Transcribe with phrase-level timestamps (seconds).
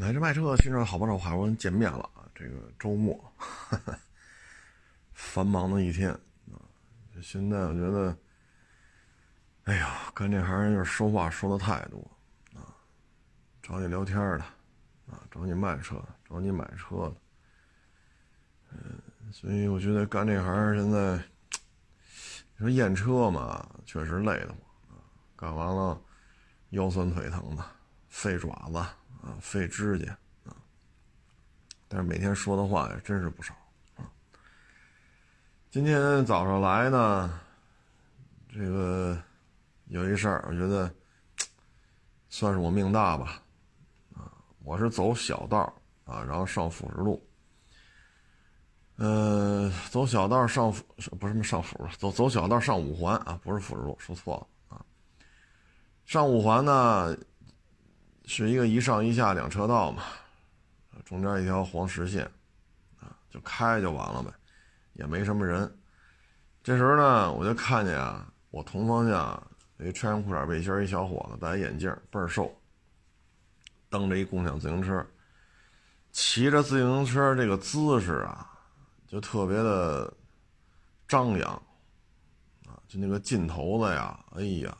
[0.00, 1.18] 买车卖车，新车好不好？
[1.18, 2.24] 好不容易见面了啊！
[2.34, 3.22] 这个周末，
[5.12, 6.56] 繁忙的一天啊！
[7.20, 8.16] 现在我觉得，
[9.64, 11.98] 哎呀，干这行就是说话说的太多
[12.54, 12.72] 啊，
[13.62, 14.44] 找你聊天的
[15.06, 17.16] 啊，找你卖车，找你买车的，
[18.70, 18.98] 嗯，
[19.30, 21.22] 所以我觉得干这行现在，
[22.56, 24.56] 你说验车嘛，确实累得慌
[24.88, 25.04] 啊，
[25.36, 26.00] 干完了
[26.70, 27.62] 腰酸腿疼的，
[28.08, 28.82] 废爪子。
[29.22, 30.56] 啊，费指甲啊！
[31.88, 33.54] 但是每天说的话也真是不少
[33.96, 34.08] 啊。
[35.70, 37.40] 今天早上来呢，
[38.48, 39.22] 这个
[39.88, 40.90] 有一事儿，我觉得
[42.30, 43.42] 算是我命大吧。
[44.14, 44.32] 啊，
[44.64, 45.58] 我是走小道
[46.04, 47.22] 啊，然后上辅士路。
[48.96, 50.82] 嗯，走小道上辅
[51.18, 54.84] 不是么上辅走走小道上五环啊，不是辅士路，说错了啊。
[56.06, 57.14] 上五环呢。
[58.32, 60.04] 是一个一上一下两车道嘛，
[61.04, 62.24] 中间一条黄实线，
[63.00, 64.32] 啊，就开就完了呗，
[64.92, 65.68] 也没什么人。
[66.62, 72.56] 这时候呢，我就看见啊，我同方向一穿裤衩背心一小伙子，戴眼镜，倍儿瘦，
[73.88, 75.04] 蹬着一共享自行车，
[76.12, 78.48] 骑着自行车这个姿势啊，
[79.08, 80.14] 就特别的
[81.08, 81.50] 张扬，
[82.64, 84.78] 啊，就那个劲头子呀，哎呀，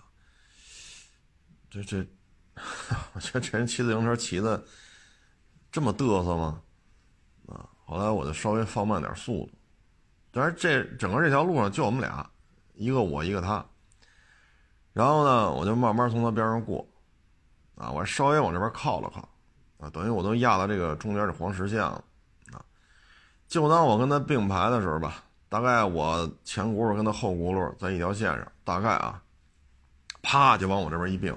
[1.69, 2.06] 这这。
[3.14, 4.62] 我觉得这人骑自行车骑的
[5.72, 6.61] 这么嘚瑟吗？
[7.48, 7.67] 啊！
[7.84, 9.50] 后来我就稍微放慢点速度。
[10.30, 12.28] 但是这整个这条路上就我们俩，
[12.75, 13.64] 一个我一个他。
[14.92, 16.86] 然后呢，我就慢慢从他边上过，
[17.77, 19.28] 啊，我稍微往这边靠了靠，
[19.78, 22.05] 啊，等于我都压到这个中间这黄实线了，
[22.52, 22.62] 啊。
[23.48, 29.20] 就当我跟他并排的时候吧，大概我前轱辘跟他后轱辘在一条线上，大概啊，
[30.22, 31.36] 啪就往我这边一并。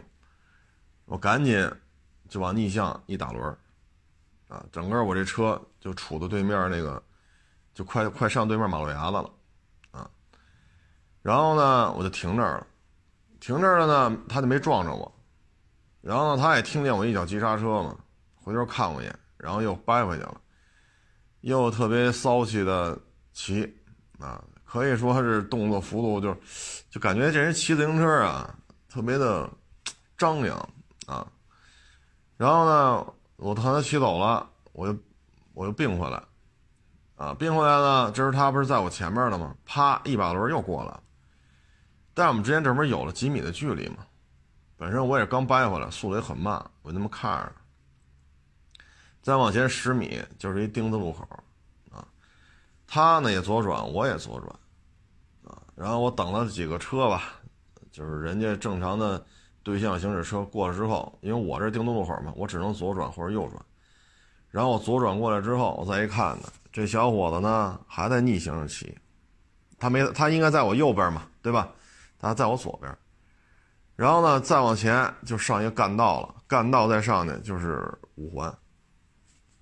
[1.06, 1.70] 我赶紧
[2.30, 3.58] 就往逆向一打轮
[4.48, 7.02] 啊，整个我这车就杵到对面那个，
[7.74, 9.30] 就快快上对面马路牙子了，
[9.92, 10.10] 啊，
[11.22, 12.68] 然后呢我就停这儿了，
[13.40, 15.14] 停这儿了呢他就没撞着我，
[16.02, 17.98] 然后呢他也听见我一脚急刹车嘛，
[18.36, 20.42] 回头看我一眼，然后又掰回去了，
[21.42, 22.98] 又特别骚气的
[23.34, 23.64] 骑，
[24.20, 26.36] 啊，可以说是动作幅度就
[26.90, 28.56] 就感觉这人骑自行车啊
[28.88, 29.50] 特别的
[30.18, 30.70] 张扬。
[31.06, 31.28] 啊，
[32.38, 34.98] 然后呢，我看他骑走了，我又
[35.54, 36.24] 我又并回来，
[37.16, 39.54] 啊，并回来呢，这时他不是在我前面了吗？
[39.66, 40.98] 啪，一把轮又过来，
[42.14, 43.98] 但我们之间这不是有了几米的距离吗？
[44.78, 47.52] 本身我也刚掰回来，速度也很慢，我就那么看着。
[49.22, 51.28] 再往前十米就是一丁字路口，
[51.92, 52.08] 啊，
[52.88, 54.56] 他呢也左转，我也左转，
[55.44, 57.24] 啊，然后我等了几个车吧，
[57.92, 59.26] 就是人家正常的。
[59.64, 63.66] 对向行驶车过了之后，因为我这定东路口嘛，我只能左转或者右转。
[64.52, 68.96] 然后我左转过来之后，我再一看呢，这小伙子呢还在逆行着骑，
[69.80, 71.74] 他没他应该在我右边嘛，对吧？
[72.20, 72.96] 他在我左边。
[73.96, 78.54] 然后呢，再往前就上一个干道了，干道再上去就是五环。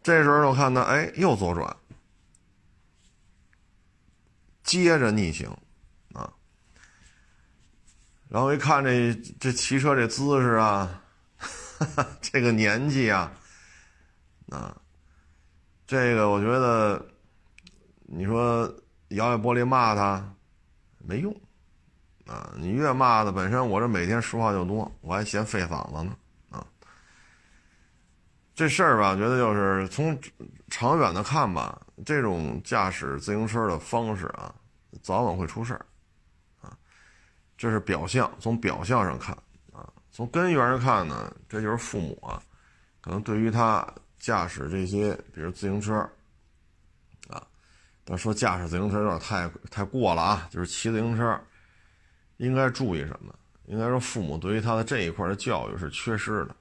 [0.01, 1.77] 这时候我看到，哎，又左转，
[4.63, 5.49] 接着逆行。
[6.13, 6.33] 啊
[8.31, 11.01] 然后一看这这骑车这姿势啊，
[12.21, 13.29] 这个年纪啊，
[14.47, 14.73] 啊，
[15.85, 17.05] 这个我觉得，
[18.03, 18.73] 你说
[19.09, 20.33] 摇下玻璃骂他
[20.99, 21.35] 没用，
[22.25, 26.15] 啊，你越骂他，本身我这每天说话就多，我还嫌费嗓子呢，
[26.51, 26.65] 啊，
[28.55, 30.17] 这事儿吧，我觉得就是从
[30.69, 34.55] 长远的看吧，这种驾驶自行车的方式啊，
[35.01, 35.85] 早晚会出事儿。
[37.61, 39.37] 这是表象，从表象上看
[39.71, 42.41] 啊，从根源上看呢，这就是父母啊，
[43.01, 45.93] 可能对于他驾驶这些，比如自行车，
[47.29, 47.45] 啊，
[48.03, 51.39] 他说驾驶自行车有点太太过了啊，就是骑自行车，
[52.37, 53.31] 应该注意什么？
[53.65, 56.55] 应该说父母对于他的这一块的教育是缺失的，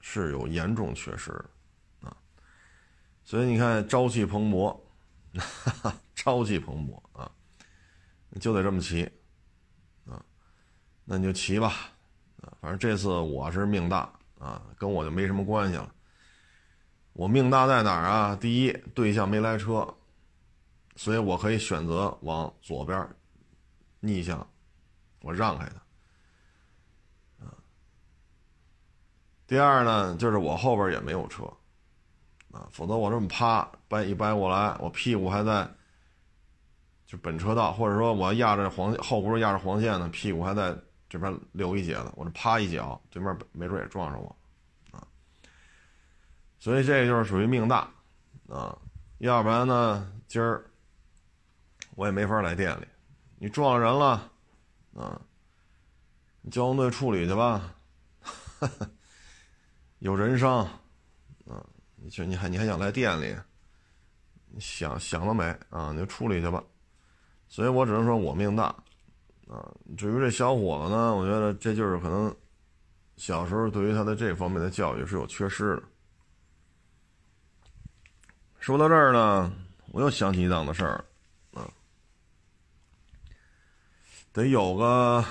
[0.00, 2.16] 是有严重缺失的啊，
[3.22, 4.76] 所以你看朝气蓬勃，
[5.38, 7.30] 哈 哈朝气蓬勃啊，
[8.40, 9.08] 就得这么骑。
[11.12, 11.74] 那你就骑吧，
[12.40, 14.08] 啊，反正这次我是命大
[14.38, 15.92] 啊，跟我就没什么关系了。
[17.14, 18.38] 我命大在哪儿啊？
[18.40, 19.92] 第一，对象没来车，
[20.94, 23.08] 所以我可以选择往左边
[23.98, 24.48] 逆向，
[25.22, 25.68] 我让开
[27.40, 27.44] 他。
[27.44, 27.58] 啊，
[29.48, 31.42] 第二呢，就是我后边也没有车，
[32.52, 35.68] 啊，否则我这么趴掰一掰过来，我屁股还在
[37.04, 40.72] 就本车道，或者说我压着黄后轱辘压着黄线呢，屁股还在。
[41.10, 44.36] 这边溜一截子，我这啪一脚，对面没准也撞上我，
[44.92, 45.04] 啊！
[46.60, 47.90] 所以这就是属于命大
[48.48, 48.78] 啊，
[49.18, 50.64] 要不然呢，今儿
[51.96, 52.86] 我也没法来店里。
[53.38, 54.30] 你撞人了
[54.94, 55.20] 啊，
[56.42, 57.74] 你交通队处理去吧，
[59.98, 60.58] 有人伤
[61.44, 61.66] 啊，
[61.96, 63.36] 你这你还你还想来店里？
[64.46, 65.90] 你想想了没啊？
[65.92, 66.62] 你就处理去吧。
[67.48, 68.72] 所以我只能说我命大
[69.50, 69.68] 啊。
[69.96, 72.34] 至于这小伙子呢，我觉得这就是可能
[73.16, 75.82] 小时候对于他的这方面的教育是有缺失的。
[78.60, 79.52] 说到这儿呢，
[79.90, 81.04] 我又想起一档子事儿，
[81.54, 81.68] 啊，
[84.32, 85.24] 得有个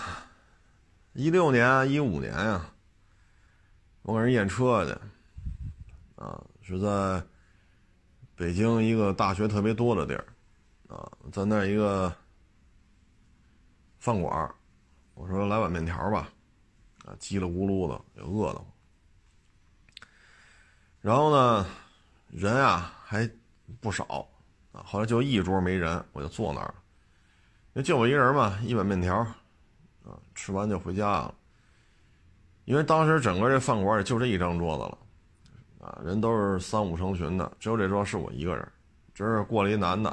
[1.14, 2.72] 一六年、一五年呀，
[4.02, 4.92] 我给人验车去，
[6.16, 7.24] 啊，是在
[8.36, 10.26] 北京一个大学特别多的地儿，
[10.96, 12.12] 啊，在那一个
[14.00, 14.56] 饭馆儿
[15.14, 16.30] 我说来碗面条吧，
[17.06, 18.66] 啊，叽里咕噜的，也饿得慌，
[21.02, 21.66] 然后呢，
[22.30, 22.96] 人啊。
[23.10, 23.28] 还
[23.82, 24.06] 不少
[24.72, 24.86] 啊！
[24.86, 26.76] 后来就一桌没人，我就坐那儿了。
[27.74, 29.16] 因为就我一人嘛，一碗面条，
[30.06, 31.34] 啊，吃完就回家了。
[32.66, 38.72] 因为当时整个这饭馆也就这一张桌子了，啊，人都是三五成群的，只有这桌是我一个人。
[39.12, 40.12] 这是过了一男的，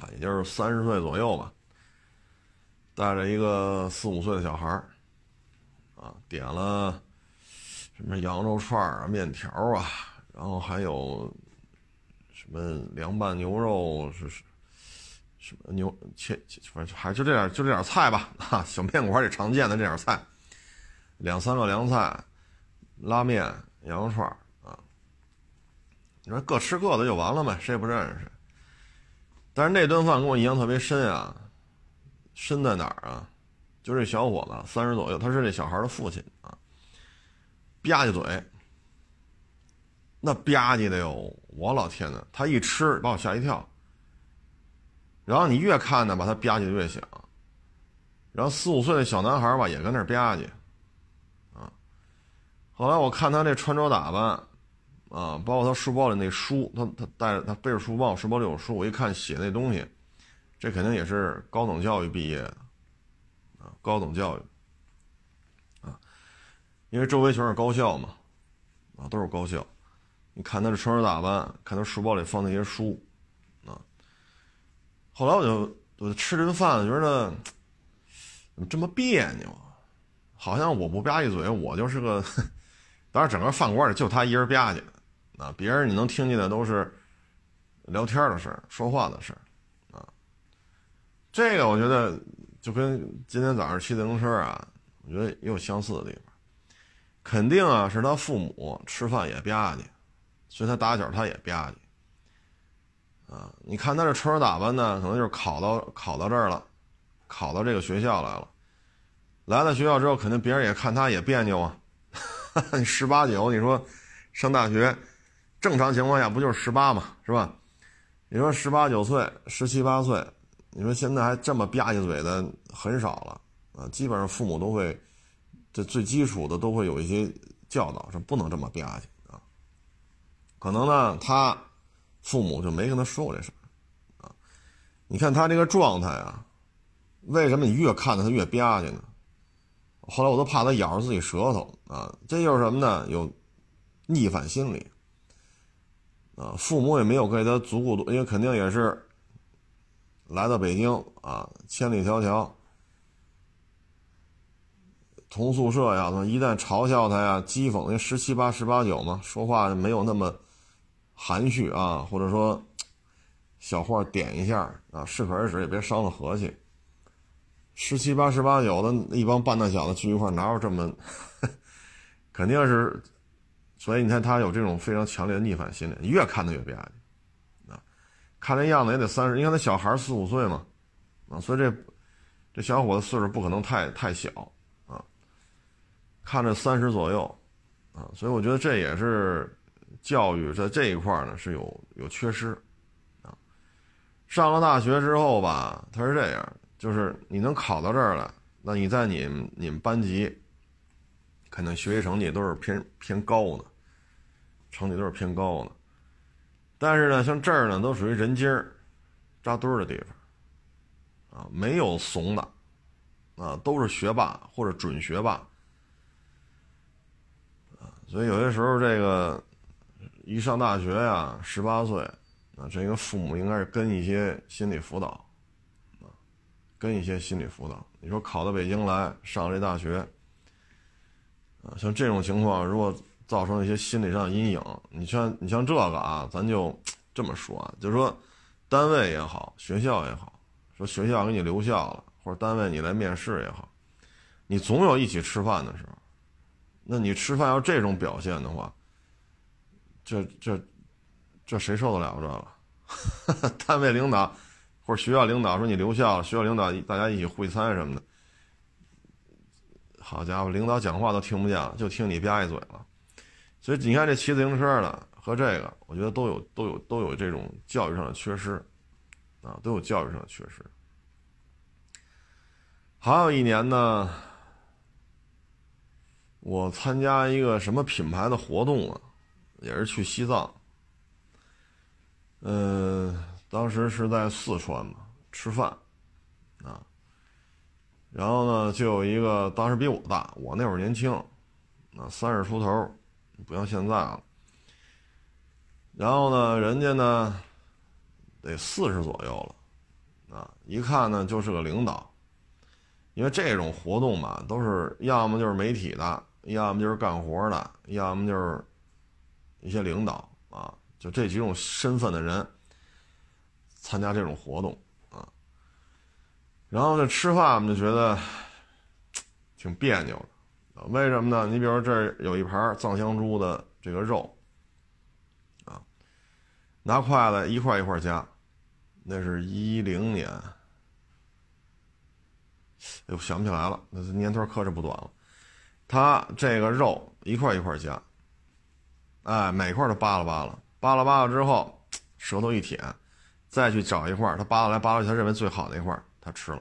[0.00, 1.52] 啊，也就是三十岁左右吧，
[2.94, 4.66] 带着一个四五岁的小孩
[5.96, 7.02] 啊，点了
[7.96, 9.86] 什么羊肉串啊、面条啊，
[10.32, 11.32] 然后还有。
[12.36, 12.60] 什么
[12.92, 14.42] 凉拌牛肉是是，
[15.38, 20.20] 什么牛切切，反正还就这点就这点菜吧，哈，小面馆里常见的这点菜，
[21.16, 22.14] 两三个凉菜，
[23.00, 23.50] 拉面、
[23.84, 24.28] 羊肉串
[24.62, 24.78] 啊，
[26.24, 28.30] 你说各吃各的就完了呗，谁也不认识。
[29.54, 31.34] 但是那顿饭跟我印象特别深啊，
[32.34, 33.28] 深在哪儿啊？
[33.82, 36.56] 就这小伙子三十左右，他是这小孩的父亲啊，
[37.82, 38.44] 吧唧嘴。
[40.20, 43.68] 那吧唧的哟，我老天呐，他一吃把我吓一跳。
[45.26, 47.02] 然后你越看呢，把他吧唧的越响。
[48.32, 50.48] 然后四五岁的小男孩吧，也跟那吧唧，
[51.52, 51.70] 啊。
[52.72, 54.22] 后来我看他这穿着打扮，
[55.10, 59.86] 啊，包括他书包里那书，他他带着他背着书包，书包里有书，我一看写那东西，
[60.64, 62.56] 这肯定也是高等教育毕业的，
[63.58, 64.40] 啊，高等教育，
[65.82, 66.00] 啊，
[66.88, 68.14] 因为周围全是高校嘛，
[68.96, 69.64] 啊，都是高校。
[70.32, 72.98] 你看他这穿着打扮，看他书包里放那些书，
[73.66, 73.78] 啊。
[75.12, 77.30] 后来我就我就吃这顿饭，觉得
[78.54, 79.76] 怎么这么别扭啊？
[80.34, 82.24] 好像我不吧唧嘴，我就是个。
[83.12, 84.82] 当然，整个饭馆里就他一人吧唧，
[85.36, 86.90] 啊，别人你能听见的都是
[87.82, 89.43] 聊天的事说话的事啊。
[91.34, 92.16] 这个我觉得
[92.62, 94.68] 就跟今天早上骑自行车啊，
[95.02, 96.32] 我觉得也有相似的地方。
[97.24, 99.80] 肯定啊，是他父母吃饭也吧唧。
[100.48, 101.74] 所以他打小他也吧
[103.28, 106.62] 唧，啊，你看他这穿着打扮呢，可能就是考到考到这儿了，
[107.26, 108.48] 考到这个学校来了，
[109.46, 111.76] 来了学校之后，肯定别人也看他也别扭啊。
[112.78, 113.84] 你十八九，你说
[114.32, 114.96] 上大学，
[115.60, 117.52] 正常情况下不就是十八嘛，是吧？
[118.28, 120.24] 你说十八九岁、十七八岁，
[120.76, 123.40] 你说现在还这么吧唧嘴的很少了
[123.80, 125.00] 啊，基本上父母都会，
[125.72, 127.32] 这最基础的都会有一些
[127.68, 129.40] 教导，说不能这么吧唧啊。
[130.58, 131.56] 可能呢，他
[132.22, 134.34] 父母就没跟他说过这事儿，啊，
[135.06, 136.44] 你看他这个状态啊，
[137.26, 139.04] 为什么你越看着他越吧唧呢？
[140.00, 143.06] 后来我都怕他咬着自己舌头啊，这就是什么呢？
[143.08, 143.32] 有
[144.06, 144.84] 逆反心理，
[146.34, 149.06] 啊，父母也没有给他足够多，因为肯定也是
[150.34, 152.50] 来到北京啊，千里迢迢。
[155.30, 160.34] 同宿舍呀，一旦嘲笑他呀、讥讽，那十七八、十八九嘛，说话没有那么。
[161.16, 162.60] 含蓄啊，或者说
[163.60, 166.52] 小话点一下啊，适可而止，也别伤了和气。
[167.74, 170.92] 十七八、十八九的一帮半大小子聚一块，哪有这么？
[172.34, 173.00] 肯定是，
[173.78, 176.84] 所以你看他有这种非常强烈的逆反心理，越看他越别扭。
[178.44, 180.62] 看这样子也得三十，你看那小孩四五岁嘛，
[181.30, 181.74] 啊，所以这
[182.52, 184.28] 这小伙子岁数不可能太太小
[184.86, 185.02] 啊，
[186.22, 187.38] 看着三十左右
[187.94, 189.50] 啊，所以我觉得这也是。
[190.02, 192.50] 教育在这一块呢是有有缺失，
[193.22, 193.32] 啊，
[194.26, 200.30] 上了大学之后吧，他是这样，就是你能考到这儿来，那你在你你们班级，
[201.48, 203.64] 肯定学习成绩都是偏偏高的，
[204.70, 205.70] 成绩都是偏高的，
[206.84, 208.70] 但是呢，像这儿呢，都属于人精儿
[209.42, 209.98] 扎堆儿的地
[211.30, 212.48] 方，啊，没有怂的，
[213.36, 215.32] 啊，都是学霸或者准学霸，
[217.80, 219.42] 啊，所以有些时候这个。
[220.26, 222.02] 一上大学呀，十八岁，
[222.56, 225.08] 啊，这个父母应该是跟一些心理辅导，
[226.00, 226.08] 啊，
[226.78, 227.86] 跟一些心理辅导。
[228.00, 229.98] 你说考到北京来上这大学，
[231.62, 232.96] 啊，像这种情况，如果
[233.26, 236.78] 造成一些心理上的阴影，你像你像这个啊，咱就
[237.12, 238.16] 这么说啊，就是说，
[238.68, 240.38] 单位也好，学校也好，
[240.76, 243.68] 说学校给你留校了，或者单位你来面试也好，
[244.46, 245.92] 你总有一起吃饭的时候，
[246.82, 248.72] 那你吃饭要这种表现的话。
[250.04, 250.60] 这这
[251.46, 253.48] 这谁受得了这个？
[253.66, 254.30] 单位领导
[254.82, 258.02] 或者学校领导说你留校了，学校领导大家一起会餐什么的，
[259.98, 262.84] 好家伙，领导讲话都听不见了，就听你吧一嘴了。
[263.64, 268.62] 所以你看这骑自行车的和这个，我觉得都有都有都有这种教育上的缺失
[269.40, 270.62] 啊，都有教育上的缺失。
[272.98, 274.10] 还有一年呢，
[276.40, 279.00] 我参加一个什么品牌的活动啊？
[279.62, 280.54] 也是去西藏，
[282.40, 283.18] 嗯，
[283.48, 285.74] 当时是在四川嘛，吃饭，
[286.62, 286.84] 啊，
[288.10, 291.10] 然后呢，就有一个当时比我大，我那会儿年轻，
[291.96, 292.94] 啊，三十出头，
[293.46, 294.22] 不像现在了。
[295.92, 297.40] 然后呢，人家呢，
[298.40, 299.56] 得四十左右
[300.30, 302.10] 了，啊，一看呢就是个领导，
[303.14, 308.64] 因为这种活动嘛，都是要么就是媒体的，要么就是干活的，要么就是。
[309.60, 312.46] 一些领导啊，就这几种身份的人
[313.76, 315.26] 参加这种活动啊，
[316.68, 318.18] 然后这吃饭我们就觉得
[319.56, 320.28] 挺别扭的，
[320.88, 321.46] 为什么呢？
[321.46, 324.36] 你比如这儿有一盘藏香猪的这个肉
[325.64, 325.80] 啊，
[326.82, 328.26] 拿筷子一块一块夹，
[329.02, 330.42] 那是一零年，哎
[333.06, 335.10] 呦想不起来了，那年头可是不短了，
[335.86, 338.00] 他这个肉一块一块夹。
[339.22, 341.82] 哎，每块都扒拉扒拉，扒拉扒拉之后，
[342.18, 342.78] 舌头一舔，
[343.48, 346.60] 再去找一块他扒拉来扒拉去，他认为最好的一块他吃了。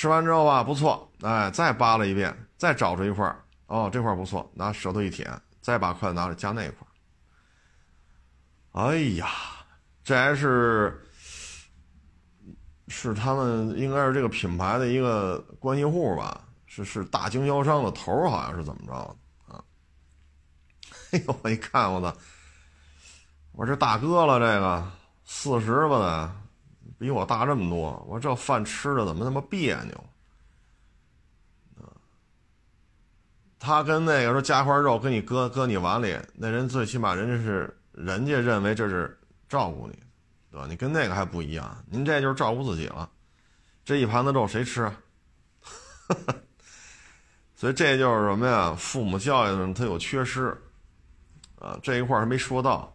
[0.00, 5.30] 吃完之后吧，不错，哎，再扒拉一遍，再找出一块哦，这块不错，拿舌头一舔，
[5.60, 6.88] 再把筷子拿着夹那块
[8.72, 9.28] 哎呀，
[10.02, 11.06] 这还是
[12.88, 16.44] 是他们应该是这个品牌的一个关系户吧？
[16.64, 19.64] 是是大经销商的头好像是怎么着的。
[21.12, 21.40] 哎呦！
[21.42, 22.16] 我一看，我操！
[23.52, 24.90] 我这大哥了，这个
[25.26, 26.32] 四十吧的，
[27.00, 28.04] 比我大这么多。
[28.06, 30.04] 我这饭吃的怎么那么别扭？
[33.58, 39.98] 他跟那个说夹块肉给你搁搁你碗里，那人最起码人家是人家认为这是照顾你，
[40.50, 40.66] 对吧？
[40.68, 43.10] 你跟那个还不一样，您这就是照顾自己了。
[43.84, 44.90] 这一盘子肉谁吃？
[47.56, 48.74] 所以这就是什么呀？
[48.78, 50.56] 父母教育上他有缺失。
[51.58, 52.90] 啊，这一块还没说到，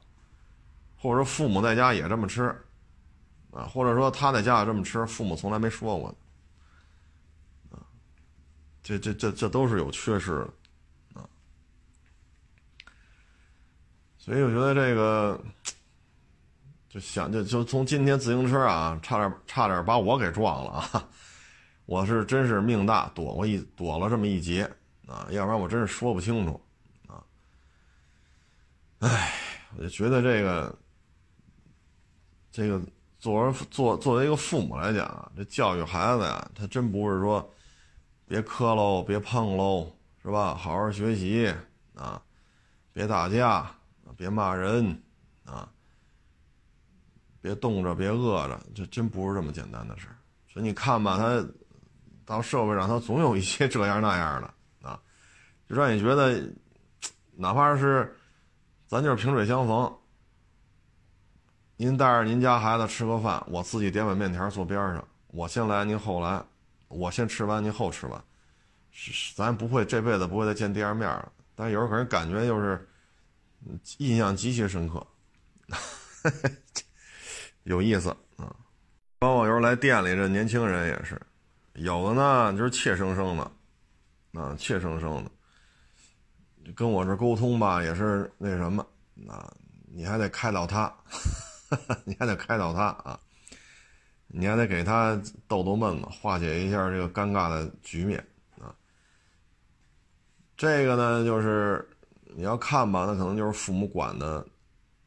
[0.97, 2.64] 或者说父母在家也这么吃，
[3.55, 6.13] 啊，或者说他在家里这么吃，父母从来没说过，
[7.71, 7.79] 啊，
[8.83, 10.31] 这这这这都是有缺失
[11.13, 11.29] 的，啊，
[14.17, 15.41] 所以我觉得这个，
[16.89, 21.07] 就想就就从今天自行车啊，差点差点把我给撞了啊，
[21.87, 24.69] 我是真是命大，躲过一躲了这么一劫
[25.07, 26.61] 啊，要不然我真是说不清楚。
[28.99, 29.33] 唉，
[29.77, 30.77] 我就觉得这个，
[32.51, 32.81] 这个
[33.25, 37.51] 作为作作为一个父母来讲，这教育孩子呀，他真不是说
[38.27, 39.91] 别磕喽，别碰喽，
[40.21, 40.53] 是吧？
[40.53, 41.51] 好好学习
[41.95, 42.21] 啊，
[42.93, 43.67] 别打架，
[44.15, 45.01] 别骂人
[45.43, 45.67] 啊，
[47.41, 50.05] 别冻着，别饿着，这真不是这么简单的事。
[50.47, 51.43] 所以你看吧，他
[52.27, 55.01] 到社会上，他总有一些这样那样的啊，
[55.67, 56.47] 就让你觉得，
[57.35, 58.15] 哪怕是。
[58.87, 59.91] 咱就是萍水相逢。
[61.77, 66.41] 您带着您家孩子吃个饭，我自己点碗面条坐边上，我先来，您后来，
[66.87, 68.23] 我先吃完，您后吃完，
[68.91, 71.29] 是咱不会这辈子不会再见第二面了。
[71.53, 72.87] 但有时候给人感觉就是
[73.97, 75.05] 印象极其深刻，
[77.63, 78.55] 有意思啊。
[79.19, 81.21] 包括有时候来店里，这年轻人也是，
[81.73, 83.51] 有的呢就是怯生生的，
[84.39, 86.73] 啊，怯生生的。
[86.73, 88.85] 跟我这沟通吧，也是那什么，
[89.27, 89.51] 啊，
[89.93, 90.91] 你还得开导他，
[92.05, 93.19] 你还得开导他啊，
[94.27, 98.19] 你还得给他逗逗闷子，化解一下这个尴尬的局面
[98.59, 98.73] 啊。
[100.57, 101.87] 这个呢，就是
[102.35, 104.45] 你要看吧，那可能就是父母管的、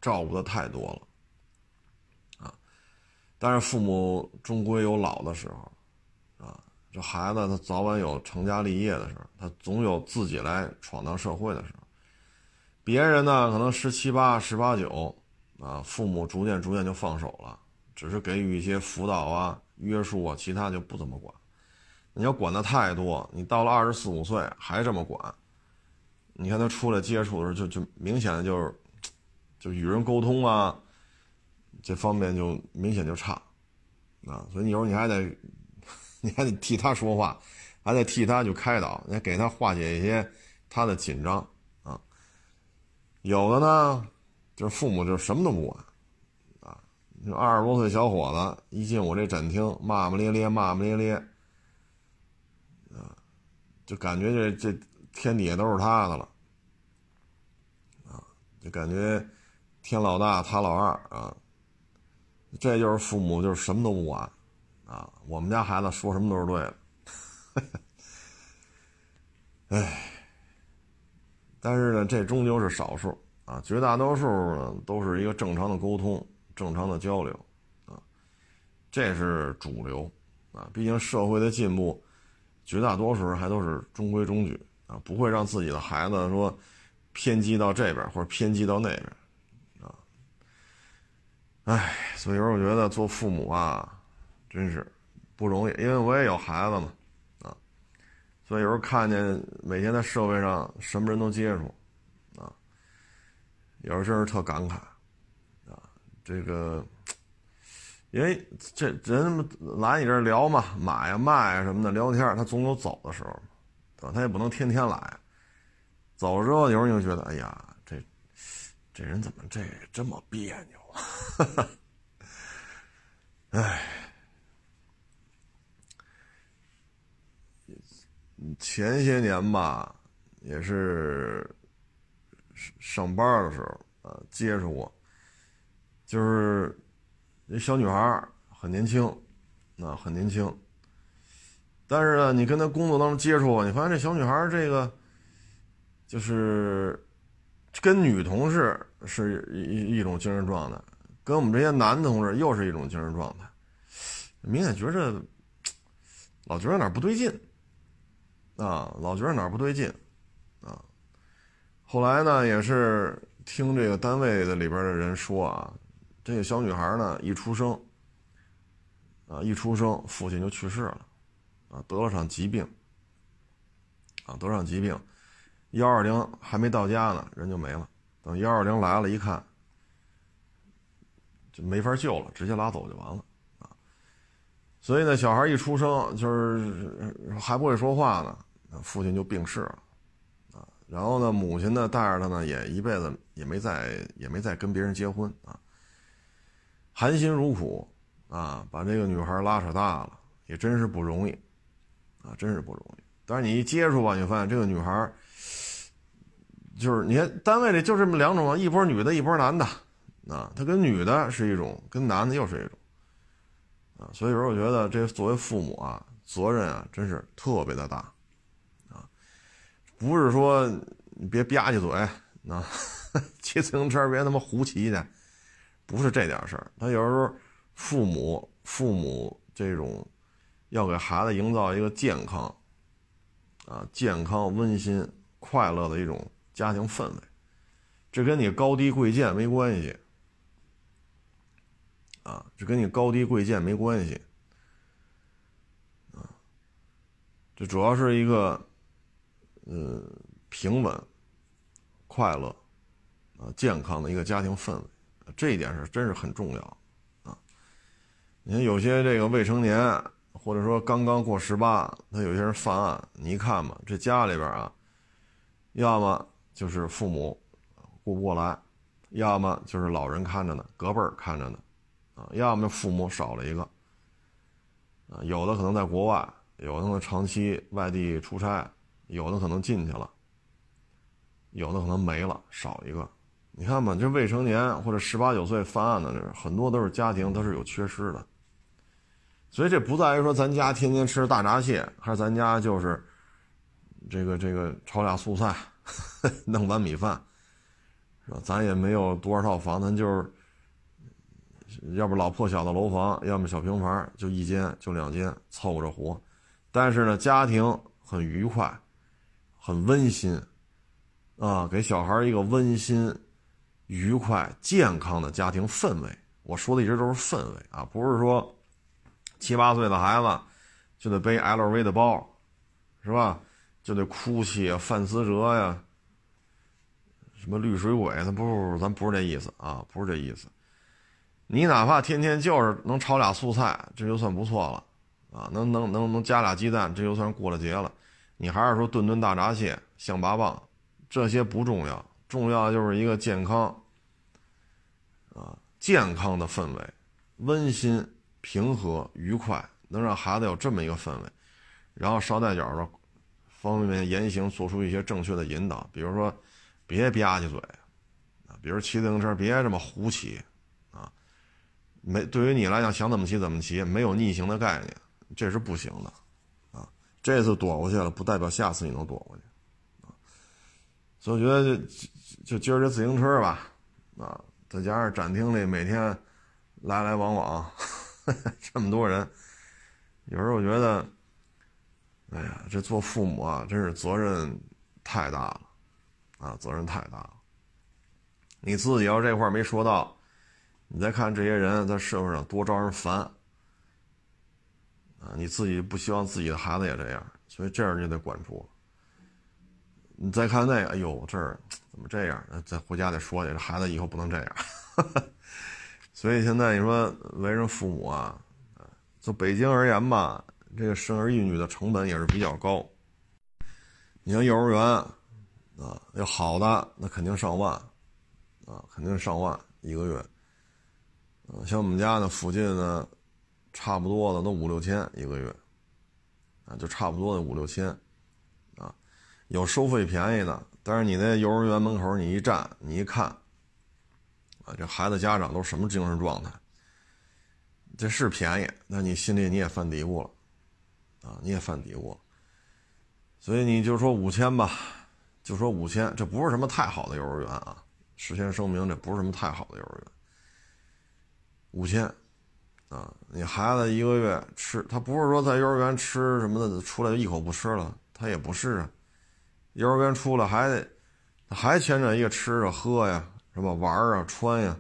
[0.01, 2.55] 照顾的太多了啊。
[3.39, 5.73] 但是父母终归有老的时候
[6.47, 6.61] 啊。
[6.91, 11.87] 这孩子他早晚有成家立业的时候，他总有自己来闯荡社会的时候。
[12.83, 15.15] 别人呢，可能十七八、十八九，
[15.61, 17.59] 啊，父母逐渐逐渐就放手了，
[17.95, 21.35] 只是给予一些辅导啊、约束啊，其他就不怎么管。
[22.15, 25.35] 你要管的太多，你到了二十四五岁还这么管，
[26.33, 28.75] 你看他出来接触的时候，就就明显的就是，
[29.59, 30.77] 就与人沟通啊，
[31.83, 33.41] 这方面就明显就差，
[34.27, 35.21] 啊，所以有时候你还得，
[36.21, 37.39] 你还得替他说话，
[37.85, 40.29] 还得替他就开导，你给他化解一些
[40.69, 41.37] 他的紧张
[41.85, 42.01] 啊。
[43.23, 44.07] 有的呢，
[44.59, 45.85] 就是父母就什么都不管，
[46.59, 46.83] 啊，
[47.25, 51.15] 就二十多岁小伙子一进我这展厅，骂骂咧咧，骂骂咧咧，
[52.93, 53.15] 啊，
[53.87, 54.81] 就感觉这这
[55.13, 56.29] 天底下都是他的了，
[58.11, 58.19] 啊，
[58.59, 59.25] 就感觉
[59.81, 61.33] 天老大他老二啊，
[62.59, 64.29] 这就是父母就是什么都不管，
[64.87, 66.61] 啊，我们家孩子说什么都是对
[67.63, 67.81] 的，
[69.79, 70.15] 哎。
[71.61, 73.17] 但是呢，这终究是少数
[73.49, 76.23] 啊，绝大多数呢都是一个正常的沟通、
[76.55, 77.33] 正常的交流，
[77.87, 77.99] 啊，
[78.91, 80.11] 这是主流
[80.53, 80.69] 啊。
[80.71, 82.05] 毕竟社会的进步，
[82.67, 86.55] 绝大多数人还都是中规中矩啊，不会让自己的孩子说
[87.15, 89.13] 偏激到这边或者偏激到那边，
[89.81, 89.95] 啊。
[91.65, 93.99] 哎，所以说我觉得做父母啊，
[94.51, 94.87] 真是
[95.37, 96.93] 不容易，因为我也有孩子嘛。
[97.41, 97.57] 啊
[98.47, 101.75] 所以有时候看见每天在社会上什么人都接触，
[103.83, 104.75] 有时候真是特感慨，
[105.71, 105.83] 啊，
[106.25, 106.85] 这个，
[108.11, 109.39] 因为这人
[109.79, 113.43] 来你这聊嘛，买呀卖呀什么的聊天，他总有走的时候，
[113.97, 114.13] 对吧？
[114.15, 115.21] 他也不能天天来，
[116.17, 118.03] 走了之后有时候你就觉得，哎呀，这
[118.93, 121.69] 这人怎么这这么别扭啊？
[123.51, 123.83] 哎。
[128.61, 129.95] 前些年吧，
[130.41, 131.49] 也是
[132.79, 134.93] 上班的时候啊，接触过，
[136.05, 136.77] 就是
[137.47, 139.05] 那小女孩很年轻，
[139.81, 140.53] 啊，很年轻。
[141.87, 144.93] 但是呢，你跟她工作当中接触，你发现这小女孩这个，
[146.07, 147.03] 就是
[147.81, 150.79] 跟女同事是一一种精神状态，
[151.25, 153.49] 跟我们这些男同志又是一种精神状态，
[154.43, 155.23] 明显觉着
[156.45, 157.33] 老觉得哪不对劲。
[158.57, 159.89] 啊，老觉得哪儿不对劲，
[161.91, 165.73] 后来呢，也是听这个单位的里边的人说啊，
[166.23, 167.73] 这个小女孩呢，一出生，
[169.27, 171.07] 啊，一出生父亲就去世了，
[171.71, 172.63] 啊，得了场疾病，
[174.27, 175.01] 啊，得上疾病，
[175.71, 177.89] 幺二零还没到家呢，人就没了。
[178.23, 179.43] 等幺二零来了，一看，
[181.51, 183.25] 就没法救了，直接拉走就完了，
[183.61, 183.71] 啊，
[184.83, 188.39] 所以呢，小孩一出生就是还不会说话呢。
[188.83, 189.79] 父亲就病逝了，
[190.89, 195.61] 然后呢，母亲呢带着他呢，也一辈子也没再也没再跟别人结婚啊，
[196.95, 197.87] 含辛茹苦
[198.29, 201.33] 啊，把这个女孩拉扯大了，也真是不容易，
[202.23, 203.03] 啊，真是不容易。
[203.27, 205.13] 但是你一接触吧，你发现这个女孩，
[206.81, 209.67] 就是你看单位里就这么两种，一波女的，一波男的，
[210.27, 212.79] 啊，她跟女的是一种，跟男的又是一种，
[213.99, 218.11] 啊，所以说我觉得这作为父母啊，责任啊，真是特别的大。
[219.99, 220.69] 不是说
[221.11, 221.91] 你别吧唧嘴，
[222.49, 222.65] 啊，
[223.43, 225.03] 骑自行车别他妈胡骑去，
[225.87, 226.71] 不是这点事儿。
[226.79, 227.35] 他有时候
[227.75, 230.09] 父母父母这种
[230.69, 232.43] 要给孩子营造一个健康
[233.67, 235.05] 啊健康温馨
[235.41, 237.21] 快乐的一种家庭氛围，
[238.13, 239.97] 这跟你高低贵贱没关系
[242.23, 244.21] 啊，这跟你高低贵贱没关系
[246.13, 246.23] 啊，
[247.57, 248.68] 这主要是一个。
[249.71, 250.03] 嗯，
[250.49, 250.99] 平稳、
[252.07, 252.49] 快乐，
[253.37, 254.85] 啊，健康的一个家庭氛围，
[255.37, 256.77] 这一点是真是很重要，
[257.23, 257.37] 啊，
[258.43, 259.79] 你看有些这个未成年，
[260.33, 264.73] 或者说刚刚过十八，他有些人犯案，你一看吧，这家里边啊，
[265.73, 267.39] 要么就是父母
[268.03, 268.59] 顾不过来，
[269.11, 271.59] 要么就是老人看着呢，隔辈儿看着呢，
[272.15, 273.61] 啊，要么父母少了一个，
[275.11, 276.27] 啊，有的可能在国外，
[276.57, 278.67] 有的可能长期外地出差。
[279.09, 280.09] 有的可能进去了，
[281.51, 283.07] 有的可能没了，少一个。
[283.51, 288.25] 你看吧，这未成年或者十八九岁犯案的，这很多都是家庭都是有缺失的。
[289.51, 293.03] 所以这不在于说咱家天天吃大闸蟹，还是咱家就是
[294.09, 295.57] 这个这个炒俩素菜，
[296.47, 297.21] 弄碗米饭，
[298.27, 298.39] 是吧？
[298.45, 300.31] 咱也没有多少套房，咱就是
[301.95, 306.21] 要不老破小的楼房，要么小平房，就一间就两间凑合着活。
[306.71, 308.79] 但是呢，家庭很愉快。
[309.59, 310.41] 很温馨，
[311.39, 313.15] 啊，给小孩一个温馨、
[313.87, 316.19] 愉快、健康的家庭氛围。
[316.43, 318.57] 我说的一直都是氛围啊，不是说
[319.39, 320.41] 七八岁的孩子
[320.99, 322.27] 就得背 LV 的包，
[323.03, 323.39] 是吧？
[323.83, 325.83] 就得哭泣，范思哲呀，
[327.35, 330.49] 什么绿水鬼，他不，咱不是这意思啊，不是这意思。
[331.47, 334.85] 你哪怕天天就是能炒俩素菜，这就算不错了
[335.31, 337.91] 啊，能能能能加俩鸡蛋，这就算过了节了。
[338.39, 340.59] 你还是说炖炖大闸蟹、象拔蚌。
[341.11, 343.75] 这些不重要，重要的就是一个健康，
[345.35, 346.95] 啊，健康的氛围，
[347.39, 348.07] 温馨、
[348.43, 351.31] 平和、愉快，能让孩子有这么一个氛围，
[351.95, 352.87] 然后捎带脚的
[353.49, 356.31] 方面言行做出一些正确的引导，比如说，
[356.87, 357.59] 别吧唧嘴，
[358.47, 360.39] 啊，比如骑自行车别这么胡骑，
[360.91, 361.11] 啊，
[362.03, 364.95] 没对于你来讲想怎么骑怎么骑，没有逆行的概念，
[365.35, 366.13] 这是不行的，
[367.29, 369.43] 这次躲过去了，不代表下次你能躲过去。
[371.21, 371.85] 所以我觉得就
[372.43, 373.69] 就今儿这自行车吧，
[374.17, 376.19] 啊，再加上展厅里每天
[376.81, 377.71] 来来往往
[378.73, 379.29] 这么多人，
[380.25, 381.07] 有时候我觉得，
[382.31, 384.59] 哎呀，这做父母啊，真是责任
[385.05, 385.61] 太大了，
[386.39, 387.35] 啊，责任太大了。
[388.61, 390.17] 你自己要这块没说到，
[390.87, 393.31] 你再看这些人在社会上多招人烦，
[395.21, 398.69] 啊，你自己不希望自己的孩子也这样，所以这样就得管住。
[400.21, 401.59] 你再看那个，哎呦，这儿
[401.91, 402.45] 怎么这样？
[402.65, 404.57] 再回家得说去，这孩子以后不能这样。
[406.13, 408.41] 所以现在你说为人父母啊，
[409.21, 410.45] 就北京而言吧，
[410.77, 412.85] 这个生儿育女的成本也是比较高。
[414.25, 417.73] 你像幼儿园啊，要好的那肯定上万
[418.67, 420.25] 啊，肯定上万一个月。
[421.47, 423.09] 嗯，像我们家呢附近呢，
[423.73, 425.55] 差不多的都五六千一个月
[426.65, 427.87] 啊，就差不多的五六千。
[428.77, 428.95] 啊
[429.49, 433.25] 有收费便宜的，但是你那幼儿园门口你一站，你一看，
[434.65, 436.53] 啊，这孩子家长都什么精神状态？
[437.97, 440.31] 这是便宜，那你心里你也犯嘀咕了，
[441.23, 442.21] 啊，你也犯嘀咕了。
[443.41, 444.71] 所以你就说五千吧，
[445.43, 447.83] 就说五千，这不是什么太好的幼儿园啊，
[448.17, 450.13] 事先声明，这不是什么太好的幼儿园。
[451.71, 452.15] 五千，
[452.89, 458.91] 啊，你孩子一个月吃，他不是说在幼儿园吃什么的，出来就一口不吃了，他也不是啊。
[459.75, 460.89] 幼儿园出来还得，
[461.51, 463.25] 还牵扯一个吃啊喝呀，
[463.55, 463.73] 是吧？
[463.73, 464.77] 玩啊穿呀。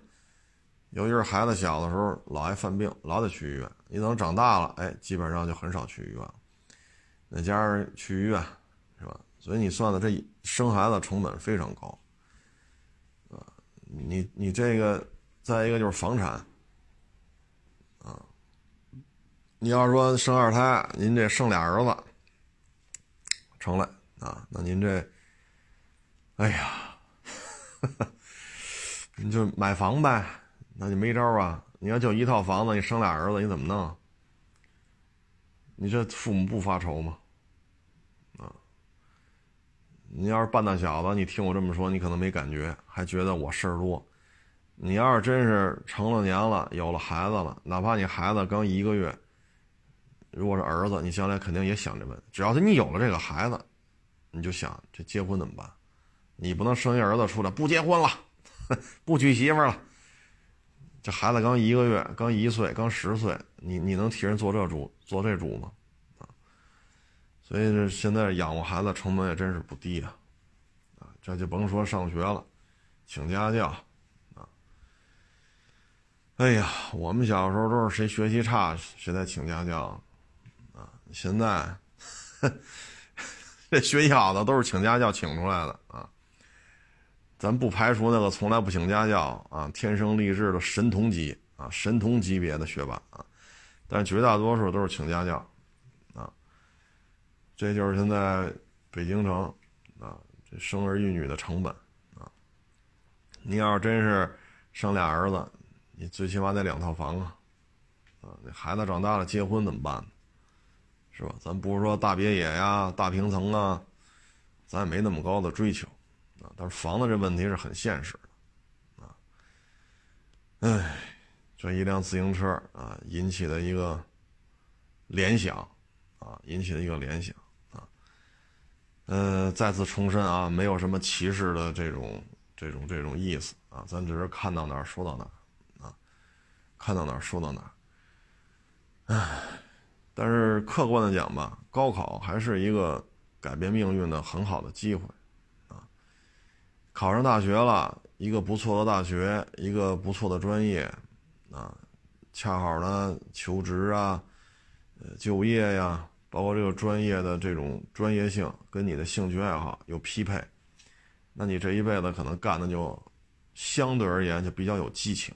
[0.90, 3.70] 尤其是孩子小的时候，老爱犯病，老得去医院。
[3.88, 6.26] 你等长大了，哎，基本上就很少去医院。
[7.28, 8.42] 那加上去医院，
[8.98, 9.20] 是吧？
[9.38, 11.98] 所以你算的这生孩子成本非常高，
[13.30, 13.46] 啊，
[13.82, 15.06] 你你这个
[15.42, 16.44] 再一个就是房产，
[17.98, 18.20] 啊，
[19.60, 21.96] 你要说生二胎，您这生俩儿子，
[23.58, 23.88] 成了。
[24.20, 25.04] 啊，那您这，
[26.36, 26.96] 哎呀，
[29.16, 30.24] 你就买房呗，
[30.76, 31.62] 那就没招啊。
[31.80, 33.96] 你要就一套房子，你生俩儿子，你怎么弄？
[35.74, 37.18] 你这父母不发愁吗？
[38.38, 38.52] 啊，
[40.08, 44.04] 你要是半大小子，你听我这么说，你可能没感觉，还觉得我事儿多。
[44.74, 49.16] 你要是真是成了年了，有了孩子了，哪怕你孩子刚一个月，
[50.30, 52.22] 如果是儿子，你将来肯定也想这问。
[52.30, 53.58] 只要是你有了这个孩子。
[54.30, 55.68] 你就想这结婚怎么办？
[56.36, 58.08] 你不能生一儿子出来不结婚了，
[59.02, 59.80] 不娶媳妇了。
[61.02, 65.72] 这孩子刚一个月，刚一岁，刚十岁，你你能替人做这主做这主吗？
[66.18, 66.28] 啊，
[67.42, 70.14] 所以这现在养活孩子成本也真是不低啊，
[70.98, 72.44] 啊，这就甭说上学了，
[73.06, 73.68] 请家教，
[74.34, 74.46] 啊，
[76.36, 80.00] 哎呀，我们小时候都是谁学习差谁在请家教，
[81.12, 81.76] 现在。
[83.70, 86.08] 这学习好的都是请家教请出来的啊，
[87.38, 93.22] 咱不排除那个从来不请家教啊，天生丽质的神童级啊，神童级别的学霸啊，
[93.86, 95.46] 但绝大多数都是请家教
[96.14, 96.32] 啊，
[97.56, 98.50] 这就是现在
[98.90, 99.54] 北京城
[100.00, 100.16] 啊，
[100.50, 101.70] 这生儿育女的成本
[102.16, 102.30] 啊，
[103.42, 104.34] 你要是真是
[104.72, 105.46] 生俩儿子，
[105.92, 107.36] 你最起码得两套房啊，
[108.22, 110.06] 啊，那孩子长大了结婚怎么办呢？
[111.18, 111.34] 是吧？
[111.40, 113.82] 咱不是说大别野呀、大平层啊，
[114.68, 115.84] 咱也没那么高的追求
[116.40, 116.46] 啊。
[116.56, 119.16] 但是房子这问题是很现实的啊。
[120.60, 120.96] 哎，
[121.56, 124.00] 这一辆自行车啊，引起的一个
[125.08, 125.56] 联想
[126.20, 127.34] 啊，引起的一个联想
[127.72, 127.82] 啊。
[129.06, 133.82] 呃，再次重申啊，没有什么歧视的这种、这种、这种意思啊。
[133.88, 135.92] 咱只是看到哪儿说到哪儿啊，
[136.78, 139.16] 看到哪儿说到哪儿。
[139.16, 139.42] 唉。
[140.20, 143.06] 但是客观的讲吧，高考还是一个
[143.40, 145.04] 改变命运的很好的机会，
[145.68, 145.86] 啊，
[146.92, 150.82] 考上大学了，一个不错的大学，一个不错的专业，
[151.52, 151.72] 啊，
[152.32, 154.20] 恰好呢求职啊，
[155.00, 160.42] 呃，就业呀，包括这个专业的这种专业性跟你的兴趣爱好有匹配，
[161.32, 163.00] 那你这一辈子可能干的就
[163.54, 165.32] 相对而言就比较有激情，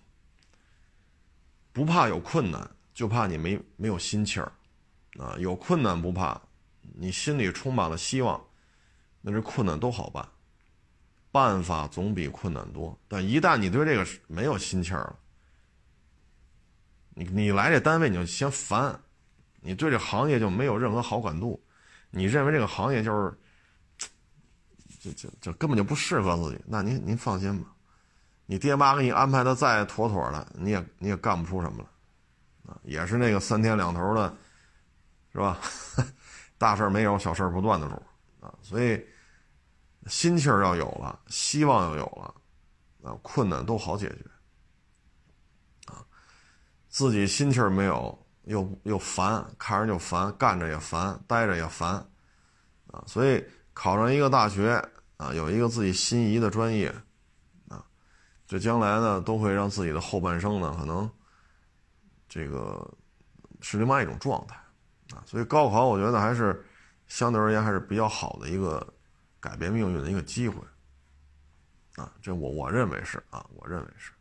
[1.72, 4.50] 不怕有困难，就怕你没没有心气儿，
[5.18, 6.40] 啊，有困难不怕。
[6.94, 8.42] 你心里充满了希望，
[9.20, 10.26] 那这困难都好办，
[11.30, 12.98] 办法总比困难多。
[13.08, 15.16] 但一旦你对这个没有心气儿了，
[17.14, 19.00] 你你来这单位你就嫌烦，
[19.60, 21.62] 你对这行业就没有任何好感度，
[22.10, 23.34] 你认为这个行业就是，
[25.00, 26.62] 就就就根本就不适合自己。
[26.66, 27.72] 那您您放心吧，
[28.44, 31.82] 你爹妈给你安排的再妥妥的，你也你也干不出什么
[32.64, 34.36] 来，啊，也是那个三天两头的，
[35.32, 35.58] 是吧？
[36.58, 39.04] 大事没有，小事不断的主啊，所以
[40.06, 44.24] 心气儿要有了，希望要有了，啊，困难都好解决
[45.86, 46.04] 啊。
[46.88, 51.94] 自己心气儿没有，又又烦，看着就烦，干着也烦，待着也烦
[52.88, 53.02] 啊。
[53.06, 54.72] 所以考上一个大学
[55.16, 56.94] 啊，有一个自己心仪的专业
[57.68, 57.84] 啊，
[58.46, 61.10] 这将来呢，都会让自己的后半生呢，可能
[62.28, 62.88] 这个
[63.60, 64.61] 是另外一种状态。
[65.14, 66.64] 啊，所以高考我觉得还是
[67.06, 68.86] 相对而言还是比较好的一个
[69.38, 70.56] 改变命运的一个机会，
[71.96, 74.12] 啊，这我我认为是啊，我认为是。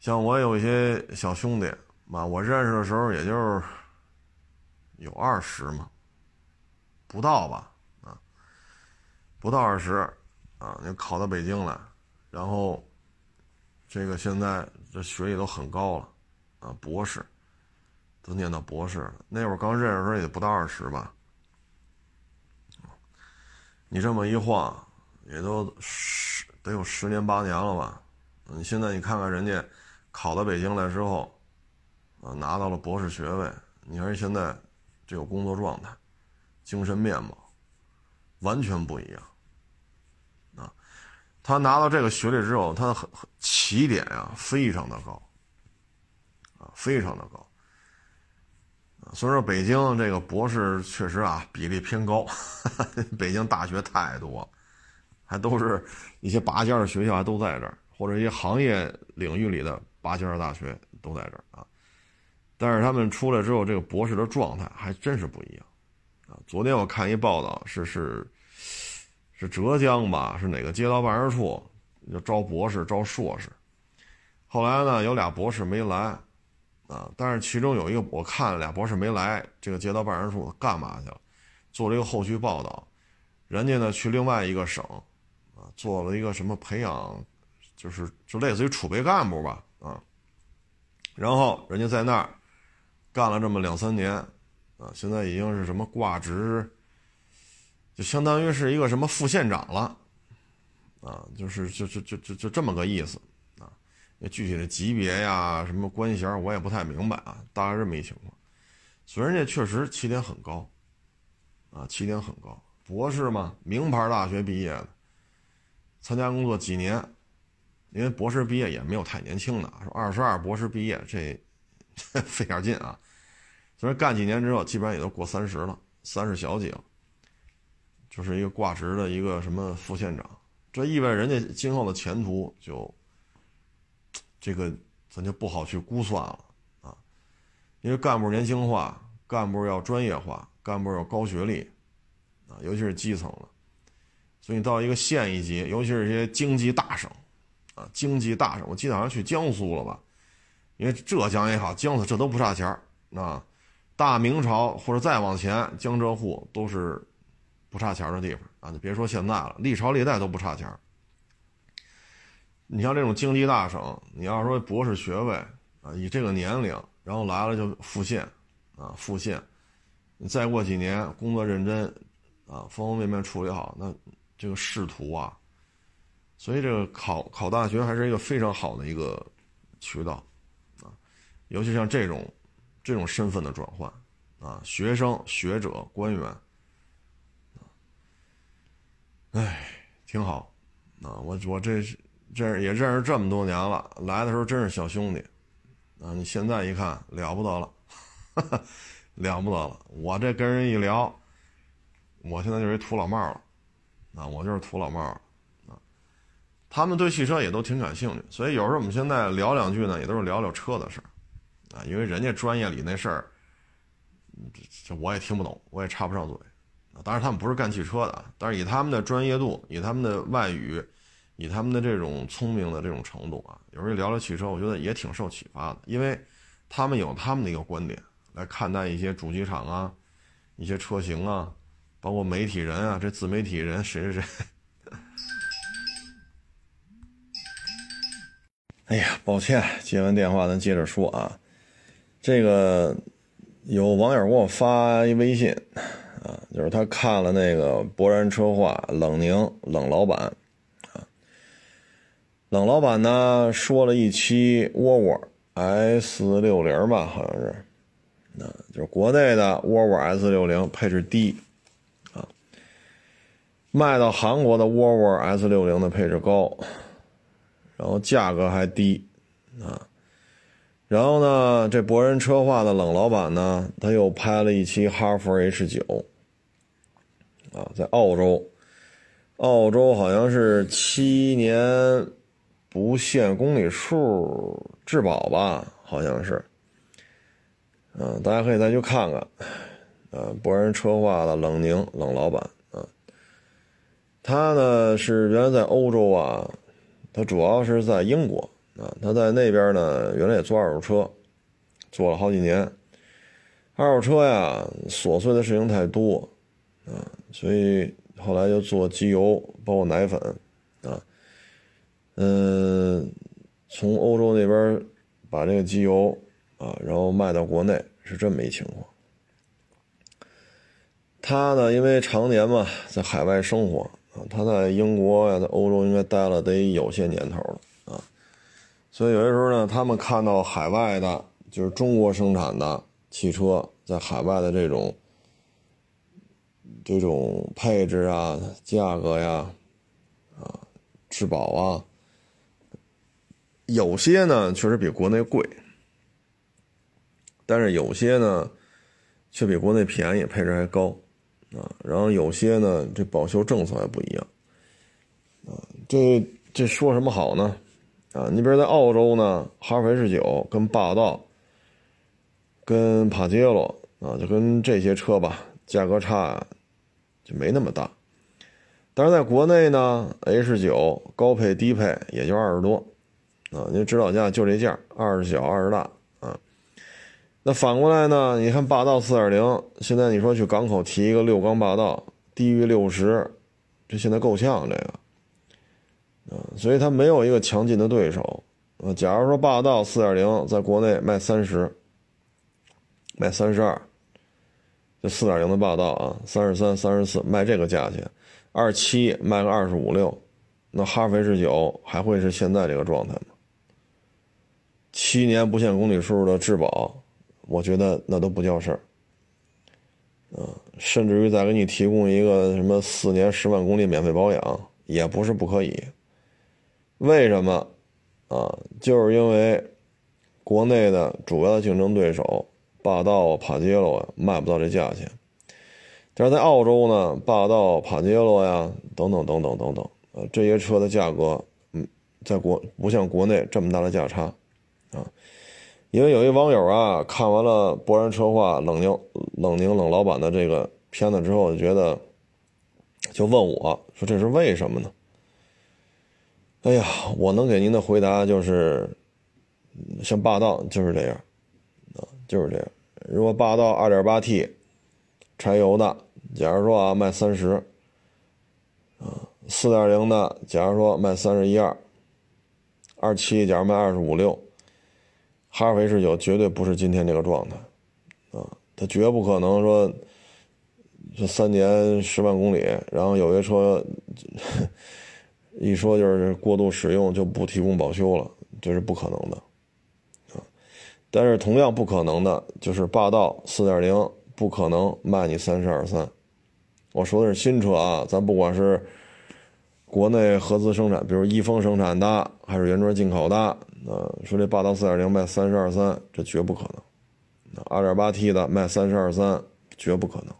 [0.00, 1.72] 像我有一些小兄弟
[2.04, 3.62] 嘛，我认识的时候也就是
[4.96, 5.90] 有二十嘛，
[7.06, 7.70] 不到吧，
[8.02, 8.18] 啊，
[9.38, 10.08] 不到二十，
[10.58, 11.78] 啊，你考到北京来，
[12.30, 12.86] 然后
[13.88, 16.08] 这个现在这学历都很高了，
[16.60, 17.24] 啊，博士。
[18.26, 21.14] 都念到博士了，那会儿刚认识的时候也不到二十吧。
[23.88, 24.76] 你这么一晃，
[25.26, 28.02] 也都十得有十年八年了吧？
[28.46, 29.64] 你现在你看看人家
[30.10, 31.40] 考到北京来之后，
[32.20, 33.48] 啊，拿到了博士学位，
[33.82, 34.56] 你看现在
[35.06, 35.88] 这个工作状态、
[36.64, 37.38] 精神面貌
[38.40, 39.22] 完全不一样。
[40.56, 40.72] 啊，
[41.44, 43.08] 他拿到这个学历之后，他很
[43.38, 45.22] 起点呀非常的高，
[46.58, 47.45] 啊，非常的高。
[49.12, 52.26] 所以说，北京这个博士确实啊比例偏高，
[53.16, 54.46] 北京大学太多，
[55.24, 55.82] 还都是
[56.20, 61.64] 一些拔尖的学校，还都在这儿，或者一些行业领域里的拔尖的大学都在这儿啊。
[62.58, 65.66] 但是他们出来之后，这个博士的状态还真是不一样
[66.28, 66.36] 啊。
[66.46, 68.26] 昨天我看一报道，是是
[69.32, 71.62] 是浙江吧，是哪个街道办事处
[72.08, 73.48] 要招博士、招硕士，
[74.46, 76.18] 后来呢有俩博士没来。
[76.88, 77.10] 啊！
[77.16, 81.20] 但是其中有一个，我看俩博士没来，这个街道办事处干嘛去了？
[81.72, 82.86] 做了一个后续报道，
[83.48, 84.84] 人家呢去另外一个省，
[85.54, 87.24] 啊，做了一个什么培养，
[87.76, 90.00] 就是就类似于储备干部吧，啊。
[91.14, 92.30] 然后人家在那儿
[93.12, 94.12] 干了这么两三年，
[94.76, 96.70] 啊，现在已经是什么挂职，
[97.94, 99.96] 就相当于是一个什么副县长了，
[101.00, 103.20] 啊，就是就就就就就这么个意思。
[104.18, 108.32] 那具体的级别呀，什么官衔我也不太明白啊，大概这么一情况。
[109.04, 110.68] 所以人家确实起点很高，
[111.70, 112.60] 啊，起点很高。
[112.86, 114.88] 博士嘛，名牌大学毕业的，
[116.00, 116.96] 参加工作几年，
[117.90, 121.38] 因为博士毕业也没有太年轻的，说二十二博士毕业这
[122.24, 122.98] 费点劲啊。
[123.76, 126.82] 所以干几年之后，基本上也都过三十了，三十小几了，
[128.08, 130.38] 就是一个挂职的一个什么副县长，
[130.72, 132.92] 这意味着人家今后的前途就。
[134.46, 134.72] 这个
[135.10, 136.38] 咱就不好去估算了
[136.80, 136.96] 啊，
[137.80, 141.68] 因为干部年轻化，干部要专业化，干部要高学历
[142.48, 143.48] 啊，尤其是基层了。
[144.40, 147.10] 所以你到一个县一级，尤其是一些经济大省
[147.74, 149.98] 啊，经济大省，我记得好像去江苏了吧？
[150.76, 152.80] 因为浙江也好，江苏这都不差钱儿
[153.20, 153.44] 啊。
[153.96, 157.04] 大明朝或者再往前，江浙沪都是
[157.68, 158.70] 不差钱的地方啊。
[158.70, 160.78] 你别说现在了，历朝历代都不差钱儿。
[162.68, 165.36] 你像这种经济大省，你要说博士学位
[165.82, 168.28] 啊，以这个年龄，然后来了就复现，
[168.76, 169.40] 啊复现，
[170.28, 171.86] 再过几年工作认真，
[172.46, 173.94] 啊方方面面处理好，那
[174.36, 175.38] 这个仕途啊，
[176.36, 179.24] 所以这个考考大学还是一个非常好的一个
[179.78, 180.14] 渠道，
[180.82, 180.90] 啊，
[181.48, 182.28] 尤其像这种
[182.82, 183.88] 这种身份的转换，
[184.40, 186.22] 啊学生、学者、官员，
[187.54, 187.62] 啊，
[189.30, 189.68] 哎，
[190.04, 190.52] 挺好，
[191.02, 191.96] 啊我我这是。
[192.36, 195.20] 这也认识这么多年了，来的时候真是小兄弟，
[196.04, 196.12] 啊！
[196.12, 197.72] 你现在一看了不得了，
[199.14, 199.80] 了不得了！
[199.88, 201.18] 我这跟人一聊，
[202.18, 203.40] 我现在就是一土老帽了，
[204.16, 205.20] 啊，我就是土老帽了，
[205.66, 205.80] 啊！
[206.68, 211.08] 他们对汽车也都挺感兴趣，所以有时候我们现在聊两句呢，也都是聊聊车的事儿，
[211.78, 213.24] 啊，因为人家专业里那事儿，
[214.84, 216.36] 这我也听不懂，我也插不上嘴。
[216.92, 220.84] 啊当然他们不是干汽车的，但是以他们的专业度，以他们的外语，
[221.36, 226.18] 以他们的这种聪明的这种程度啊，有时候聊聊汽车，我觉得也挺受启发的，因为
[226.68, 227.98] 他们有他们的一个观点
[228.32, 229.92] 来看待一些主机厂啊，
[230.56, 231.52] 一些车型啊，
[232.00, 234.22] 包括媒体人啊，这自媒体人谁谁谁。
[238.86, 241.38] 哎呀，抱歉，接完电话咱接着说啊。
[242.20, 242.96] 这个
[243.64, 245.50] 有网友给我发一微信
[246.22, 250.32] 啊，就是他看了那个博然车话冷宁冷老板，
[252.48, 257.54] 冷老板呢说了一期沃尔沃 S 六零吧，好像是，
[258.32, 261.36] 那就是国内的沃尔沃 S 六零配置低
[262.12, 262.26] 啊，
[263.70, 266.56] 卖到韩国的沃尔沃 S 六零的配置高。
[267.78, 269.06] 然后价格还低，
[269.60, 269.86] 啊，
[270.88, 275.82] 然后呢，这博人车话的冷老板呢，他又拍了一期哈弗 H 九，
[277.52, 278.42] 啊，在澳洲，
[279.36, 281.54] 澳洲好像是七年
[282.76, 286.44] 不限公里数质保吧，好像是，
[287.94, 289.26] 嗯，大家可以再去看看，
[290.10, 292.38] 呃，博人车话的冷凝冷老板，
[292.72, 292.86] 啊，
[294.22, 296.46] 他呢是原来在欧洲啊。
[297.14, 298.46] 他主要是在英国
[298.78, 301.10] 啊，他在那边呢，原来也做二手车，
[301.90, 302.70] 做了好几年。
[303.74, 306.28] 二手车呀，琐碎的事情太多
[306.84, 306.92] 啊，
[307.32, 310.20] 所以后来就做机油，包括奶粉
[310.82, 311.00] 啊。
[312.16, 313.10] 嗯，
[313.68, 314.84] 从欧洲那边
[315.30, 316.16] 把这个机油
[316.58, 318.84] 啊，然后卖到国内，是这么一情况。
[321.22, 323.90] 他呢，因为常年嘛在海外生活。
[324.30, 328.02] 他在英国呀，在欧洲应该待了得有些年头了啊，
[328.90, 334.94] 所以有些时候呢，他们看到海外的，就是中国生产的汽车在海外的这种
[336.82, 339.50] 这种配置啊、价格呀、
[340.40, 340.60] 啊
[341.10, 341.84] 质保啊，
[343.66, 345.48] 有些呢确实比国内贵，
[347.44, 348.50] 但是有些呢
[349.30, 350.96] 却比国内便宜，配置还高。
[351.56, 354.26] 啊，然后有些呢，这保修政策还不一样，
[355.46, 355.54] 啊，
[355.88, 357.56] 这这说什么好呢？
[358.12, 361.24] 啊，你比如在澳洲呢，哈弗 H 九跟霸道、
[362.64, 363.62] 跟帕杰罗
[364.00, 366.44] 啊，就跟这些车吧，价格差
[367.22, 367.90] 就没那么大。
[368.92, 372.84] 但是在国内呢，H 九高配低配也就二十多，
[373.52, 375.88] 啊，因为指导价就这价，二十小二十大
[376.20, 376.38] 啊。
[377.42, 378.40] 那反过来呢？
[378.40, 382.02] 你看霸道四点零，现在你说去港口提一个六缸霸道，
[382.34, 383.30] 低于六十，
[383.88, 388.42] 这现在够呛这个，啊，所以它没有一个强劲的对手。
[388.78, 391.72] 啊，假如说霸道四点零在国内卖三十，
[393.16, 393.80] 卖三十二，
[395.00, 398.04] 这四点零的霸道啊，三十三、三十四卖这个价钱，
[398.50, 400.12] 二七卖个二十五六，
[400.72, 403.35] 那哈弗 H 九还会是现在这个状态吗？
[404.98, 407.02] 七年不限公里数的质保。
[407.42, 408.80] 我觉得那都不叫事儿，
[410.34, 415.78] 啊，甚至于再给你提供一个什么四年十万公里免费保养，也不是不可以。
[416.96, 417.68] 为什么？
[418.28, 419.62] 啊，就是因为
[420.42, 422.46] 国内的主要的竞争对手
[422.82, 425.08] 霸道、帕杰罗卖不到这价钱，
[426.14, 431.86] 但是在澳洲呢，霸道、帕杰罗呀等等等等等等，呃，这些车的价格，嗯，
[432.24, 434.34] 在国不像国内这么大的价差，
[434.92, 435.04] 啊。
[435.92, 438.98] 因为有一网友啊，看完了博然车话冷宁
[439.34, 441.98] 冷宁冷老板的这个片子之后，就觉得，
[443.12, 444.90] 就问我说：“这是为什么呢？”
[446.62, 446.84] 哎呀，
[447.16, 448.94] 我能给您的回答就是，
[450.02, 451.14] 像霸道就是这样，
[451.94, 452.68] 啊，就是这样。
[453.08, 454.50] 如果霸道 2.8T
[455.38, 455.96] 柴油的，
[456.34, 457.52] 假如说啊卖三十，
[458.98, 459.16] 啊
[459.48, 461.74] ，4.0的，假如说卖三十一二，
[462.96, 464.38] 二七假如卖二十五六。
[465.58, 467.56] 哈弗 H 九绝对不是今天这个状态，
[468.38, 468.46] 啊，
[468.76, 469.90] 它绝不可能说，
[471.16, 473.82] 这三年十万公里，然后有些车
[475.58, 478.30] 一说就是过度使用就不提供保修了，
[478.60, 479.36] 这是不可能的，
[480.34, 480.44] 啊，
[481.10, 483.94] 但是同样不可能的就是霸道四点零
[484.34, 486.06] 不可能卖你三十二三，
[486.92, 488.86] 我说的是新车啊，咱不管是
[489.86, 493.56] 国内合资生产，比如一丰生产的，还是原装进口的。
[493.88, 496.82] 啊，说这霸道四点零卖三十二三，这绝不可能。
[497.52, 499.40] 那二点八 T 的卖三十二三，
[499.78, 500.34] 绝不可能。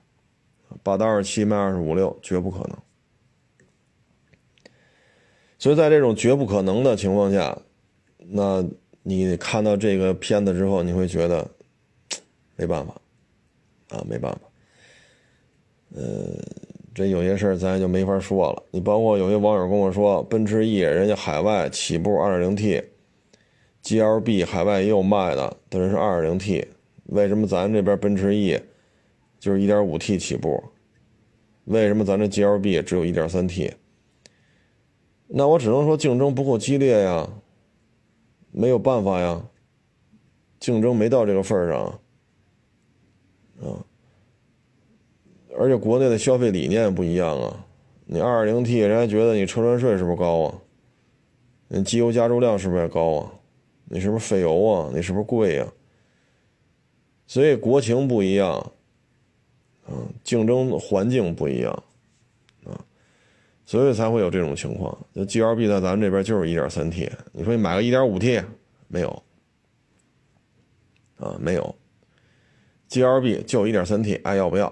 [0.83, 2.77] 霸道二七卖二十五六，绝不可能。
[5.59, 7.57] 所以在这种绝不可能的情况下，
[8.19, 8.65] 那
[9.03, 11.49] 你看到这个片子之后，你会觉得
[12.57, 12.95] 没办法
[13.89, 14.41] 啊，没办法。
[15.95, 16.03] 呃，
[16.95, 18.63] 这有些事儿咱就没法说了。
[18.71, 22.83] 你包括有些网友跟我说，奔驰 E 人家海外起步二点零 T
[23.87, 26.67] GLB 海外也有卖的，但是是 2.0T，
[27.05, 28.61] 为什么咱这边奔驰 E
[29.39, 30.61] 就是 1.5T 起步？
[31.67, 33.73] 为什么咱这 GLB 只有一点三 T？
[35.29, 37.31] 那我只能说竞争不够激烈呀，
[38.51, 39.41] 没有办法呀，
[40.59, 41.85] 竞争没到这个份上，
[43.61, 43.87] 啊，
[45.57, 47.65] 而且国内的消费理念不一样啊，
[48.07, 50.59] 你二点零 T 人家觉得你车船税是不是高啊？
[51.69, 53.33] 你机油加注量是不是也高啊？
[53.87, 54.91] 你是不是费油啊？
[54.95, 55.67] 你是不是贵呀？
[57.27, 58.73] 所以国情不一样。
[59.89, 61.73] 嗯，竞争环境不一样，
[62.65, 62.75] 啊，
[63.65, 64.99] 所以才会有这种情况。
[65.15, 68.43] 就 G L B 在咱们这边就是一点三 T，你说你买个一点五 T
[68.89, 69.23] 没有？
[71.19, 71.73] 啊，没有。
[72.89, 74.67] G L B 就一点三 T，爱要不要？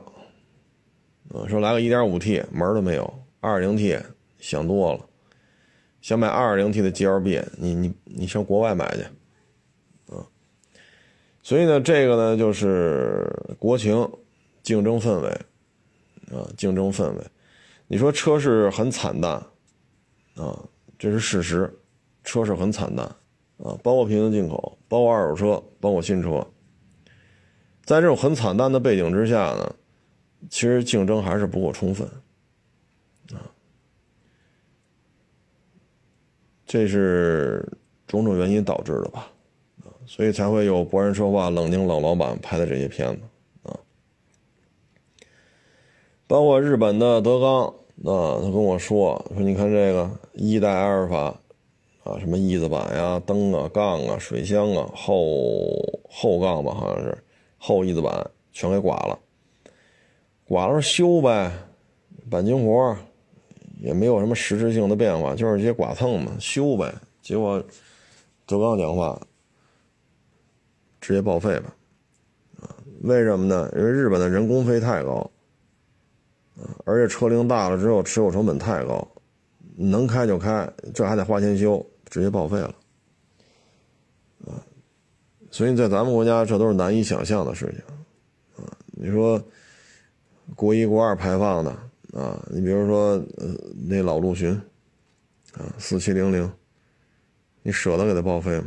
[1.32, 3.96] 啊，说来个一点五 T 门都没有，二零 T
[4.40, 5.08] 想多了。
[6.04, 9.02] 想买二点零 T 的 G L B，你你你上国外买去，
[10.14, 10.20] 啊。
[11.42, 13.26] 所以呢，这个呢就是
[13.58, 14.06] 国情。
[14.62, 15.28] 竞争氛围，
[16.34, 17.22] 啊，竞争氛围，
[17.86, 19.32] 你说车市很惨淡，
[20.36, 20.58] 啊，
[20.98, 21.70] 这是事实，
[22.22, 23.04] 车市很惨淡，
[23.58, 26.46] 啊，包括平行进口，包括二手车，包括新车，
[27.84, 29.74] 在这种很惨淡的背景之下呢，
[30.48, 32.08] 其实竞争还是不够充分，
[33.34, 33.44] 啊，
[36.74, 37.64] 这是
[38.04, 39.30] 种种原因导致的吧，
[40.06, 43.22] 所以才会有博人说话冷静冷老板拍的这些片子
[43.62, 43.78] 啊。
[46.26, 47.66] 包括日本的德纲
[48.12, 51.26] 啊，他跟我说说，你看这个一代阿尔法
[52.02, 55.22] 啊，什么翼子板呀、灯啊、杠啊、水箱啊、后
[56.10, 57.16] 后杠吧，好像是
[57.56, 59.16] 后翼子板全给刮了，
[60.48, 61.52] 刮了修呗，
[62.28, 62.96] 钣金活
[63.80, 66.94] 也没有什么实质性的变化，就是一些剐蹭嘛，修呗。
[67.22, 67.62] 结果
[68.46, 69.20] 德纲讲话
[71.00, 71.74] 直接报废吧，
[72.60, 73.70] 啊，为什么呢？
[73.76, 75.30] 因为日本的人工费太高。
[76.84, 79.06] 而且车龄大了之后，持有成本太高，
[79.74, 82.74] 能开就开，这还得花钱修，直接报废了，
[85.50, 88.70] 所以在咱们国家，这都是难以想象的事情，啊！
[88.86, 89.42] 你说
[90.54, 91.76] 国一、国二排放的，
[92.14, 93.54] 啊，你比如说呃
[93.88, 94.52] 那老陆巡，
[95.54, 96.50] 啊，四七零零，
[97.62, 98.66] 你舍得给它报废吗？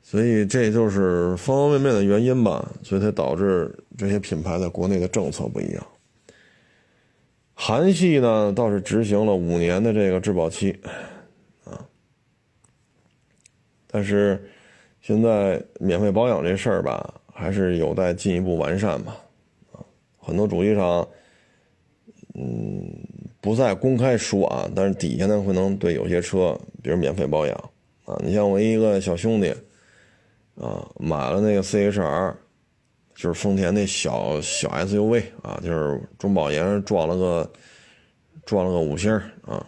[0.00, 5.86] 所以这就是方方面面的原因吧，所以才导致这些品牌在国内的政策不一样。
[7.52, 10.80] 韩系呢倒是执行了五年的这个质保期，
[11.64, 11.84] 啊，
[13.86, 14.42] 但是
[15.02, 19.14] 现在免费保养这事儿吧，还是有待进一步完善吧，
[20.28, 21.08] 很多主机厂，
[22.34, 22.88] 嗯，
[23.40, 27.56] 不再公开说啊，但是底下呢会能对有些车，比如免费保养，
[28.04, 29.52] 啊，你像我一个小兄弟。
[30.60, 32.36] 啊，买了那个 C H R，
[33.14, 37.52] 就是丰田那小小 S U V 啊，就是中保研撞了个
[38.44, 39.12] 撞了个五星
[39.42, 39.64] 啊。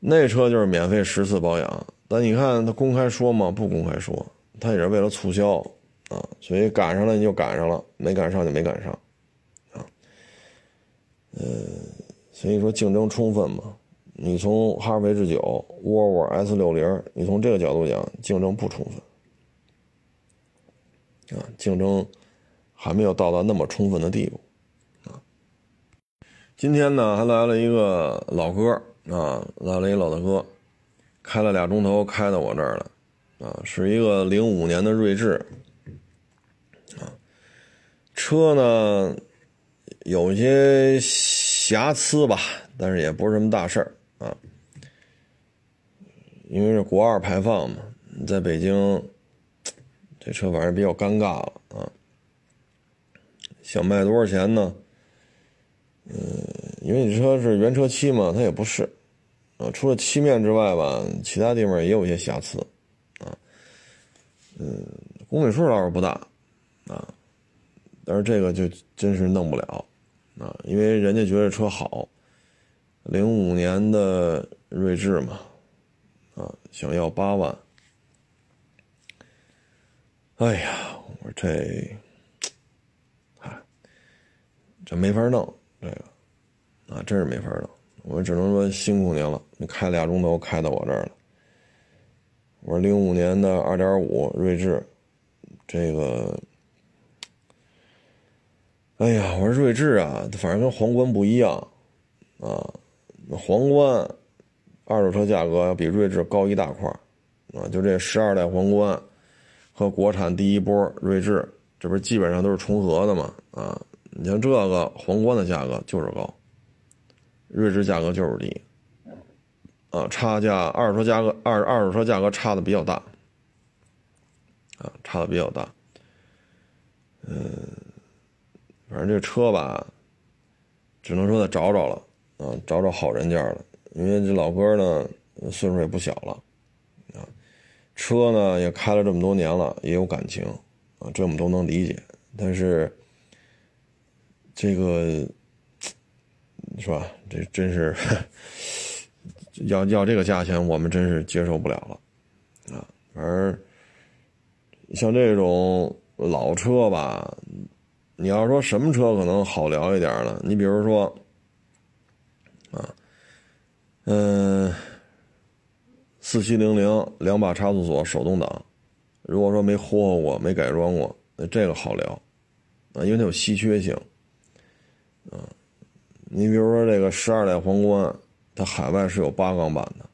[0.00, 3.52] 那车就是免费十次保养，但你看他公开说吗？
[3.52, 4.26] 不公开说，
[4.58, 5.58] 他也是为了促销
[6.08, 6.18] 啊。
[6.40, 8.98] 所以赶上了你就赶上了，没赶上就没赶上。
[11.38, 11.46] 呃，
[12.32, 13.74] 所以说竞争充分嘛。
[14.20, 15.38] 你从哈弗 H 九、
[15.82, 18.94] 沃尔沃 S 六零，你从这个角度讲，竞争不充分。
[21.38, 22.04] 啊，竞争
[22.72, 24.40] 还没有到达那么充分的地步
[25.08, 25.22] 啊。
[26.56, 28.72] 今天呢，还来了一个老哥
[29.08, 30.44] 啊，来了一老大哥，
[31.22, 32.90] 开了俩钟头，开到我这儿了
[33.46, 35.34] 啊，是一个零五年的锐志
[36.98, 37.12] 啊。
[38.14, 39.16] 车呢
[40.08, 42.40] 有些瑕疵吧，
[42.76, 44.36] 但是也不是什么大事儿啊，
[46.48, 47.76] 因为是国二排放嘛，
[48.26, 49.02] 在北京。
[50.20, 51.88] 这车反正比较尴尬了啊！
[53.62, 54.74] 想卖多少钱呢？
[56.04, 56.18] 嗯，
[56.82, 58.82] 因为你车是原车漆嘛，它也不是
[59.56, 59.70] 啊。
[59.72, 62.58] 除了漆面之外吧，其他地方也有一些瑕疵
[63.20, 63.32] 啊。
[64.58, 64.84] 嗯，
[65.28, 66.10] 公里数倒是不大
[66.88, 67.08] 啊，
[68.04, 69.84] 但是这个就真是弄不了
[70.38, 72.08] 啊，因为人家觉得车好，
[73.02, 75.40] 零五年的锐志嘛，
[76.34, 77.56] 啊，想要八万。
[80.36, 81.98] 哎呀，我说这，
[83.40, 83.50] 哎，
[84.86, 87.68] 这没法弄，这个，啊，真是没法弄。
[88.04, 91.10] 我只能说辛苦您了，你开俩钟头开到我这儿了。
[92.60, 94.80] 我说零五年的二点五锐志，
[95.66, 96.40] 这个，
[98.98, 101.52] 哎呀，我说锐志啊，反正跟皇冠不一样。
[102.40, 102.62] 啊，
[103.30, 104.08] 皇冠
[104.84, 106.88] 二手车价格要比锐志高一大块
[107.54, 109.00] 啊，就这十二代皇冠
[109.72, 113.32] 和国产第一波锐志，这不是基本上都是重合的嘛。
[113.50, 113.80] 啊。
[114.10, 116.34] 你像这个皇冠的价格就是高，
[117.46, 118.60] 锐志价格就是低，
[119.90, 122.94] 啊，差价二手车价格二二手车价格差的比较大，
[124.78, 125.72] 啊，差的比较大，
[127.22, 127.46] 嗯，
[128.88, 129.86] 反正这车吧，
[131.02, 132.02] 只能说再找找了，
[132.38, 133.64] 啊，找找好人家了，
[133.94, 135.08] 因为这老哥呢
[135.50, 136.32] 岁数也不小了，
[137.14, 137.26] 啊，
[137.94, 140.44] 车呢也开了这么多年了，也有感情，
[140.98, 141.96] 啊，这我们都能理解，
[142.36, 142.92] 但是。
[144.60, 145.24] 这个
[146.80, 147.06] 是吧？
[147.30, 147.94] 这真是
[149.66, 152.84] 要要这个价钱，我们真是接受不了了啊！
[153.14, 153.56] 而
[154.94, 157.38] 像这种老车吧，
[158.20, 160.40] 你要说什么车可能好聊一点呢？
[160.42, 161.04] 你比如说
[162.72, 162.92] 啊，
[164.06, 164.74] 嗯，
[166.18, 168.64] 四七零零两把差速锁手动挡，
[169.22, 172.20] 如果说没霍霍过、没改装过，那这个好聊
[172.94, 173.94] 啊，因为它有稀缺性。
[175.30, 175.38] 啊，
[176.24, 178.12] 你比如说这个十二代皇冠，
[178.56, 180.04] 它海外是有八缸版的。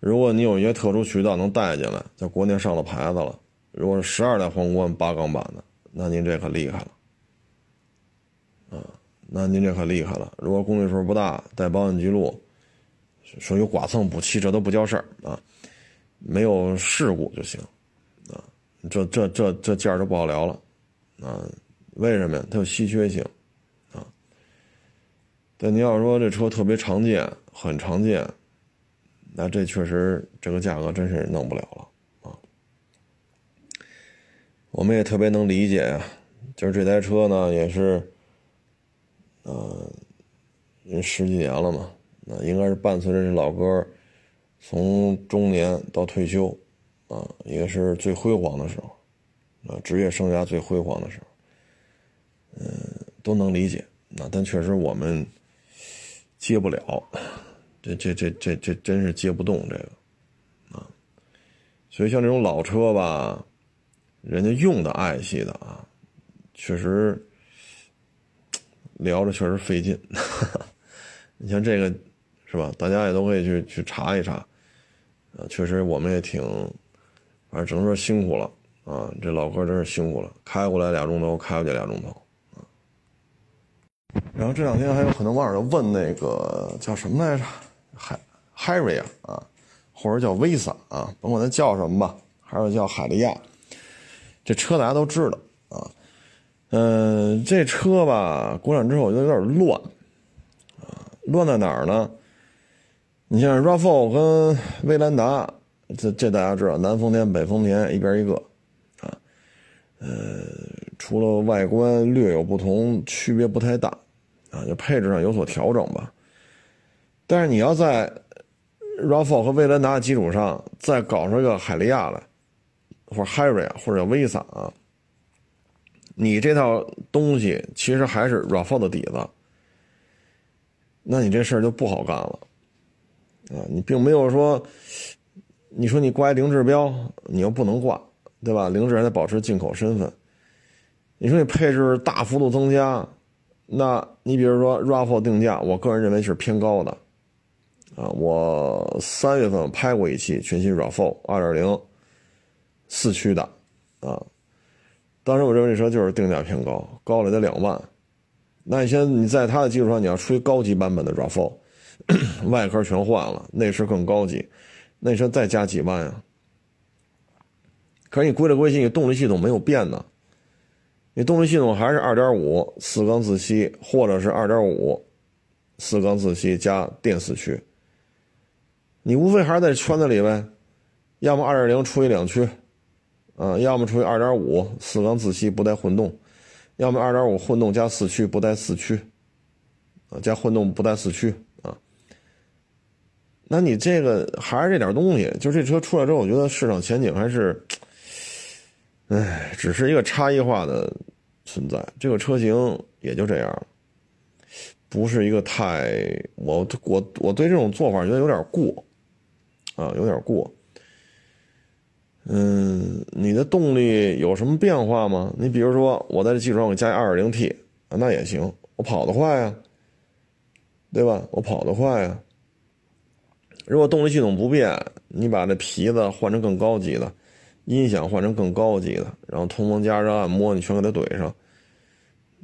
[0.00, 3.38] 如果你有一些特殊渠道能带进来，在国内上了牌子了，
[3.72, 5.62] 如果是十二代皇冠八缸版的，
[5.92, 6.88] 那您这可厉害了。
[9.30, 10.32] 那您这可厉害了。
[10.38, 12.42] 如果公里数不大，带保险记录，
[13.22, 15.38] 说有剐蹭补漆，这都不叫事儿啊，
[16.18, 17.60] 没有事故就行。
[18.32, 18.42] 啊，
[18.88, 20.58] 这这这这件儿就不好聊了。
[21.20, 21.46] 啊，
[21.96, 22.46] 为什么呀？
[22.50, 23.22] 它有稀缺性
[23.92, 24.06] 啊。
[25.58, 28.26] 但你要说这车特别常见，很常见，
[29.34, 32.32] 那这确实这个价格真是弄不了了啊。
[34.70, 36.02] 我们也特别能理解呀，
[36.56, 38.10] 就是这台车呢也是，
[39.48, 41.90] 呃，十几年了嘛，
[42.20, 43.86] 那应该是伴随着这老哥
[44.60, 46.48] 从中年到退休，
[47.08, 51.26] 啊，也是最辉煌的时候，啊，职业生涯最辉煌的时候，
[52.60, 52.70] 嗯，
[53.22, 53.84] 都能理解。
[54.08, 55.26] 那但确实我们。
[56.38, 57.02] 接不了，
[57.82, 59.88] 这这这这这真是接不动这个，
[60.70, 60.88] 啊，
[61.90, 63.44] 所以像这种老车吧，
[64.22, 65.84] 人家用的爱惜的啊，
[66.54, 67.20] 确实
[68.98, 69.98] 聊着确实费劲。
[71.38, 71.92] 你像这个
[72.46, 72.72] 是吧？
[72.78, 74.34] 大家也都可以去去查一查，
[75.36, 76.42] 啊，确实我们也挺，
[77.50, 78.50] 反正只能说辛苦了
[78.84, 79.12] 啊。
[79.22, 82.22] 这老哥真是辛苦了，开过来俩钟头，开回去俩钟头。
[84.34, 87.44] 然后这两天还有很多网友问那个叫什么来着，
[87.94, 88.18] 海
[88.56, 89.46] Harry 啊啊，
[89.92, 93.32] 或者叫 Visa 啊，甭管它叫什么吧，还是叫海利亚，
[94.44, 95.38] 这车大家都知道
[95.68, 95.90] 啊。
[96.70, 99.80] 嗯，这车吧，国产之后我觉得有点乱
[100.80, 102.10] 啊，乱在哪儿呢？
[103.28, 105.48] 你像 RAV4 跟威兰达，
[105.96, 108.34] 这这大家知道，南丰田北丰田一边一个
[109.00, 109.16] 啊，
[109.98, 110.08] 呃，
[110.98, 113.96] 除了外观略有不同，区别不太大。
[114.50, 116.10] 啊，就配置上有所调整吧，
[117.26, 118.10] 但是你要在
[119.02, 122.22] RAV4 和威兰达基础上再搞出一个海利亚来，
[123.04, 124.72] 或者 Harry 或者叫 Visa 啊，
[126.20, 129.24] 你这套东西其实还是 RAV4 的底子，
[131.04, 132.38] 那你这事儿就不好干了
[133.50, 133.62] 啊！
[133.70, 134.60] 你并没有说，
[135.68, 136.92] 你说你挂零指标，
[137.26, 138.02] 你又不能挂，
[138.42, 138.68] 对吧？
[138.68, 140.12] 零指还得保持进口身份，
[141.18, 143.08] 你说你配置大幅度增加。
[143.66, 146.90] 那你比如说 RAV4 定价，我个人认为是偏高的，
[147.94, 151.80] 啊，我三月份拍过一期全新 RAV4 2.0
[152.88, 153.42] 四驱的，
[154.00, 154.20] 啊，
[155.28, 157.78] 当时我认为这车就是定价偏高，高了得两万。
[158.64, 161.52] 那你现在你在它的基础上，你要出一高级版本的 RAV4，
[162.48, 164.48] 外壳全换了，内饰更高级，
[164.98, 166.22] 那车再加几万呀？
[168.08, 170.02] 可是你归了归去，你动力系统没有变呢。
[171.12, 175.04] 你动力系统还是二点五四缸自吸，或者是二点五
[175.76, 177.62] 四缸自吸加电四驱。
[179.02, 180.42] 你无非还是在圈子里呗，
[181.18, 182.48] 要么二点零除以两驱，
[183.38, 186.14] 啊，要么除以二点五四缸自吸不带混动，
[186.76, 189.00] 要么二点五混动加四驱不带四驱，
[190.10, 191.32] 啊，加混动不带四驱
[191.62, 191.74] 啊。
[193.44, 197.64] 那你这个还是这点东西，就这车出来之后，我觉得市场前景还是。
[199.10, 200.94] 唉，只是一个差异化的
[201.46, 203.66] 存在，这个车型也就这样了。
[204.90, 205.98] 不是一个太
[206.34, 208.84] 我我我对这种做法觉得有点过，
[209.76, 210.54] 啊，有点过。
[212.30, 215.32] 嗯，你的动力有什么变化吗？
[215.38, 217.54] 你比如说，我在这基础上我加二点零 T，
[217.88, 219.54] 那也行，我跑得快呀，
[220.92, 221.26] 对吧？
[221.30, 222.20] 我跑得快呀。
[223.66, 227.10] 如果动力系统不变，你把这皮子换成更高级的，
[227.64, 231.34] 音响换成更高级的，然后通风、加热、按摩你全给它怼上，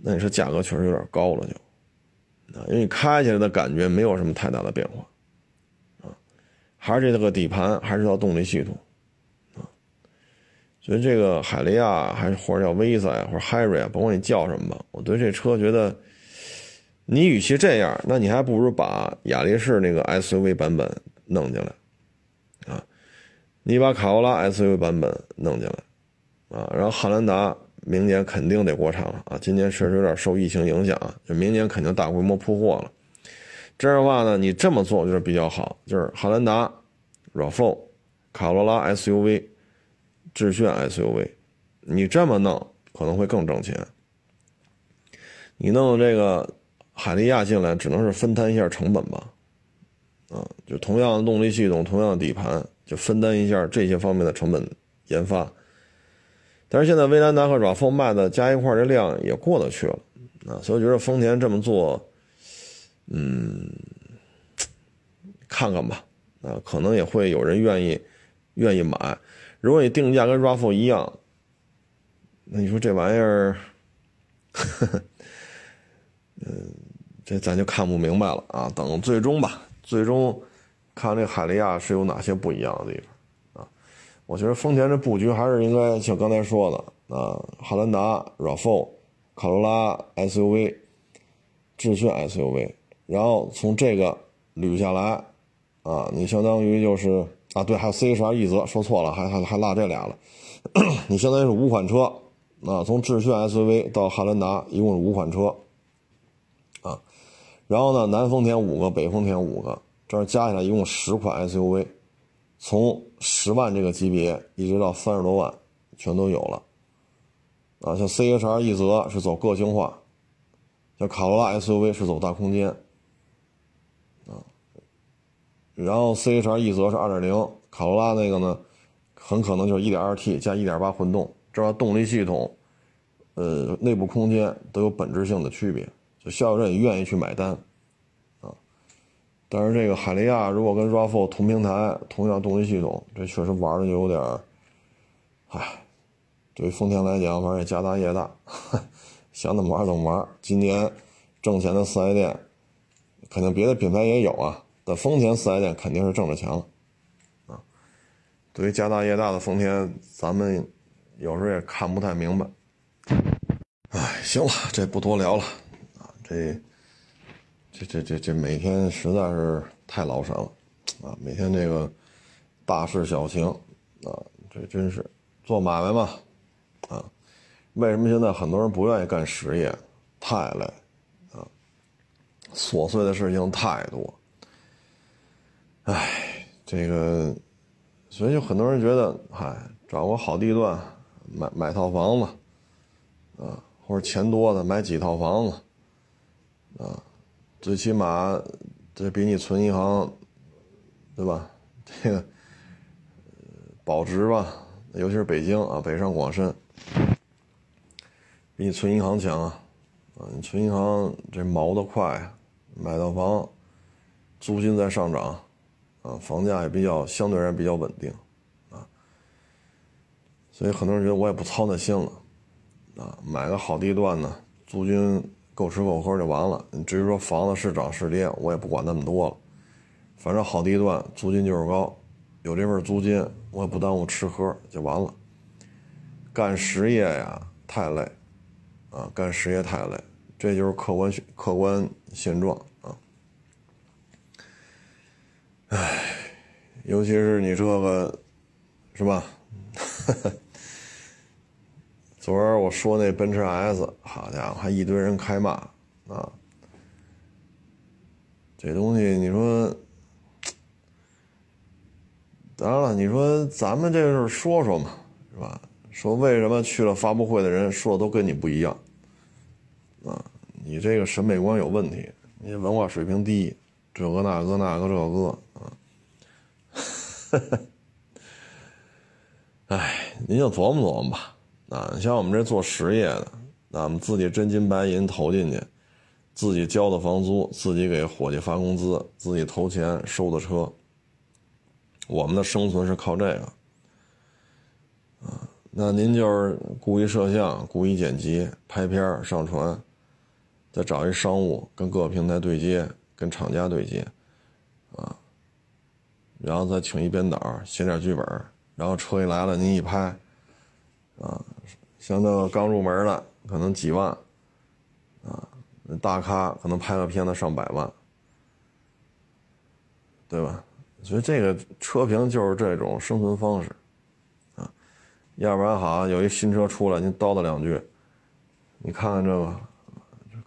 [0.03, 2.59] 那你说价格确实有点高了就。
[2.59, 6.16] 啊，因为你开起来的感觉没有什么太大的变化，啊，
[6.78, 8.76] 还是这个底盘，还是套动力系统，
[10.85, 15.97] 所以这个海利亚还是或者叫威萨呀，或者 Harry 啊，甭管你叫什么吧，我对这车觉得，
[17.07, 20.89] 你与其这样，那你还不如把雅力士那个 SUV 版本
[21.24, 22.85] 弄进来，啊，
[23.62, 27.57] 你把卡罗拉 SUV 版本弄进来，啊，然后汉兰达。
[27.87, 29.37] 明年肯定得国产了啊！
[29.39, 32.91] 今年确实有点受疫情影响啊，就明年肯定大规模铺货了。
[33.76, 36.72] 这样的话呢，你这么做就是比较好，就是汉兰达、
[37.35, 37.78] RAV4、
[38.32, 39.45] 卡罗拉 SUV、
[40.35, 41.30] 致炫 SUV，
[41.80, 43.74] 你这么弄可能会更挣钱。
[45.57, 46.53] 你弄这个
[46.93, 49.30] 海利亚进来，只能是分摊一下成本吧？
[50.30, 54.68] 啊，就同样的动力系统，同样的底盘，就分担一下这些方面的成本
[55.07, 55.51] 研发。
[56.68, 59.99] 但是现在威兰达和 RAV4 卖的加一块这量也过得去了
[60.47, 62.11] 啊，所以我觉得丰田这么做，
[63.07, 63.70] 嗯，
[65.49, 66.05] 看看吧，
[66.43, 68.01] 啊，可能也会有人愿意
[68.55, 69.16] 愿意买。
[69.64, 71.10] 如果你定价跟 RAV4 一样，
[72.44, 73.56] 那你说这玩意儿，
[76.44, 76.70] 嗯，
[77.24, 78.70] 这咱就看不明白了啊。
[78.76, 80.38] 等最终吧，最终
[80.94, 83.68] 看这海利亚是有哪些不一样的地方啊。
[84.26, 88.86] 我觉得丰田这布局还是应该像刚才说的啊，汉兰达、RAV4、
[89.34, 90.76] 卡罗拉 SUV、
[91.78, 92.70] 致炫 SUV，
[93.06, 94.14] 然后从这个
[94.56, 95.24] 捋下来，
[95.84, 100.14] 啊，你相当于就是啊，对，还有 CHR 奕泽，说错了，还还还落这俩了，
[101.09, 102.12] 你相当于是五款车，
[102.66, 105.55] 啊，从致炫 SUV 到汉兰达一共是五款车，
[106.82, 107.00] 啊，
[107.66, 111.86] 然后呢，南丰田五个，北丰田五个，这样加起来一共十款 SUV。
[112.59, 115.55] 从十万这个级别一直到三十多万，
[115.96, 116.62] 全都有了。
[117.82, 119.96] 啊，像 CHR 奕泽是走个性化，
[120.98, 122.74] 像卡罗拉 SUV 是走大空间，
[125.74, 128.58] 然后 CHR 奕泽是二点零，卡罗拉那个呢，
[129.14, 132.50] 很可能就是一点二 T 加一点八混动，这样动力系统，
[133.34, 135.88] 呃，内部空间都有本质性的区别，
[136.24, 137.50] 就消费者也愿意去买单。
[138.40, 138.54] 啊
[139.48, 144.40] 但是这个海利亚如果跟 RAV4 同平台、同样动力系统，这确实玩的就有点儿，
[145.48, 145.84] 唉，
[146.54, 148.28] 对于丰田来讲，反正也家大业大，
[149.32, 150.26] 想怎么玩怎么玩。
[150.42, 150.90] 今年
[151.40, 152.36] 挣钱的四 S 店，
[153.30, 156.66] 肯定别的品牌也有啊，在丰田四 S 店肯定是挣着钱了，
[157.47, 157.61] 啊，
[158.53, 160.66] 对于家大业大的丰田，咱们
[161.18, 162.47] 有时候也看不太明白。
[163.91, 165.45] 唉，行了，这不多聊了，
[165.99, 166.61] 啊，这。
[167.76, 170.53] 这这这这每天实在是太劳神了，
[171.03, 171.93] 啊，每天这个
[172.64, 173.45] 大事小情，
[174.05, 174.14] 啊，
[174.49, 175.05] 这真是
[175.43, 176.11] 做买卖嘛，
[176.89, 177.05] 啊，
[177.72, 179.76] 为什么现在很多人不愿意干实业？
[180.20, 180.64] 太累，
[181.32, 181.45] 啊，
[182.55, 184.14] 琐碎的事情太多，
[185.85, 187.37] 唉，这个，
[188.09, 189.57] 所以就很多人觉得，嗨，
[189.87, 190.80] 找个好地段
[191.26, 197.03] 买买套房子，啊，或者钱多的买几套房子，啊。
[197.61, 198.39] 最起码，
[198.95, 200.11] 这比你存银行，
[201.16, 201.51] 对吧？
[201.85, 202.24] 这个
[203.85, 204.55] 保值吧，
[204.95, 206.55] 尤其是北京啊，北上广深，
[208.57, 209.61] 比你存银行强啊！
[210.18, 212.35] 啊，你存银行这毛的快，
[212.74, 213.47] 买到房，
[214.41, 215.41] 租金在上涨，
[216.05, 218.14] 啊，房价也比较相对而言比较稳定，
[218.70, 218.86] 啊，
[220.52, 222.12] 所以很多人觉得我也不操那心了，
[222.96, 224.36] 啊，买个好地段呢，
[224.66, 225.20] 租金。
[225.57, 226.66] 够吃够喝就完了。
[226.84, 229.36] 至于说房子是涨是跌，我也不管那么多了。
[230.16, 231.96] 反正好地段租金就是高，
[232.42, 235.14] 有这份租金，我也不耽误吃喝就完了。
[236.32, 238.02] 干实业呀，太累
[238.90, 239.09] 啊！
[239.14, 239.96] 干实业太累，
[240.36, 242.98] 这就是客观客观现状啊。
[245.76, 246.04] 唉，
[246.84, 248.16] 尤其是你这个，
[248.92, 249.24] 是吧？
[252.20, 255.50] 昨儿我说那奔驰 S，好家伙，还一堆人开骂
[256.06, 256.30] 啊！
[258.56, 259.76] 这东西你说，
[262.54, 264.94] 当然了，你说咱们这是说说嘛，
[265.32, 265.60] 是吧？
[265.90, 268.78] 说为什么去了发布会的人说的都跟你不一样
[270.04, 270.24] 啊？
[270.64, 272.08] 你这个审美观有问题，
[272.38, 273.56] 你文化水平低，
[273.95, 275.72] 这个那个那个这个啊，
[279.68, 281.36] 哎，您就琢磨琢磨吧。
[281.70, 283.32] 啊，像我们这做实业的，
[283.68, 285.62] 那我们自己真金白银投进去，
[286.34, 290.70] 自己交的房租，自己给伙计发工资，自己投钱收的车，
[292.07, 293.40] 我们的生存是靠这个。
[295.22, 299.80] 啊，那您就是故意摄像、故意剪辑、拍片上传，
[300.70, 304.06] 再找一商务跟各个平台对接，跟厂家对接，
[304.96, 305.16] 啊，
[306.38, 308.26] 然后再请一编导写点剧本，
[308.74, 310.14] 然后车一来了您一拍，
[311.20, 311.42] 啊，
[311.98, 314.08] 像那个刚入门的可能几万，
[315.24, 315.48] 啊，
[316.00, 317.90] 大咖可能拍个片子上百万，
[320.28, 320.62] 对吧？
[321.02, 323.68] 所以这个车评就是这种生存方式。
[324.54, 324.70] 啊
[325.36, 327.80] 要不然好，有一新车出来，您叨叨两句，
[328.78, 329.60] 你看看这个，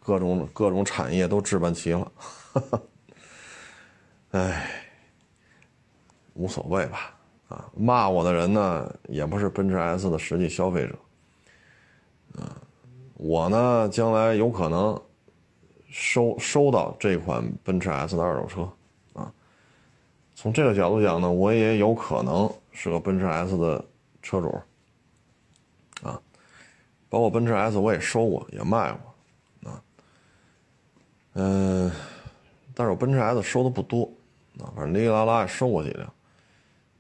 [0.02, 2.10] 各种各种产业都置办齐了，
[4.32, 4.70] 哎，
[6.34, 7.16] 无所谓吧，
[7.48, 10.96] 啊，骂我的人呢，也不是奔驰 S 的实际消费者，
[12.42, 12.62] 啊，
[13.16, 15.00] 我呢，将来有可能
[15.90, 19.34] 收收到这款奔驰 S 的二手车，啊，
[20.36, 23.84] 从这个角度讲呢，我也有可能是个奔驰 S 的
[24.22, 24.60] 车主。
[26.04, 26.22] 啊，
[27.10, 29.82] 包括奔驰 S 我也收过，也卖过，啊，
[31.34, 31.92] 嗯，
[32.78, 34.04] 但是我奔驰 S 收的不多，
[34.60, 36.06] 啊，反正哩哩啦啦也收过几辆，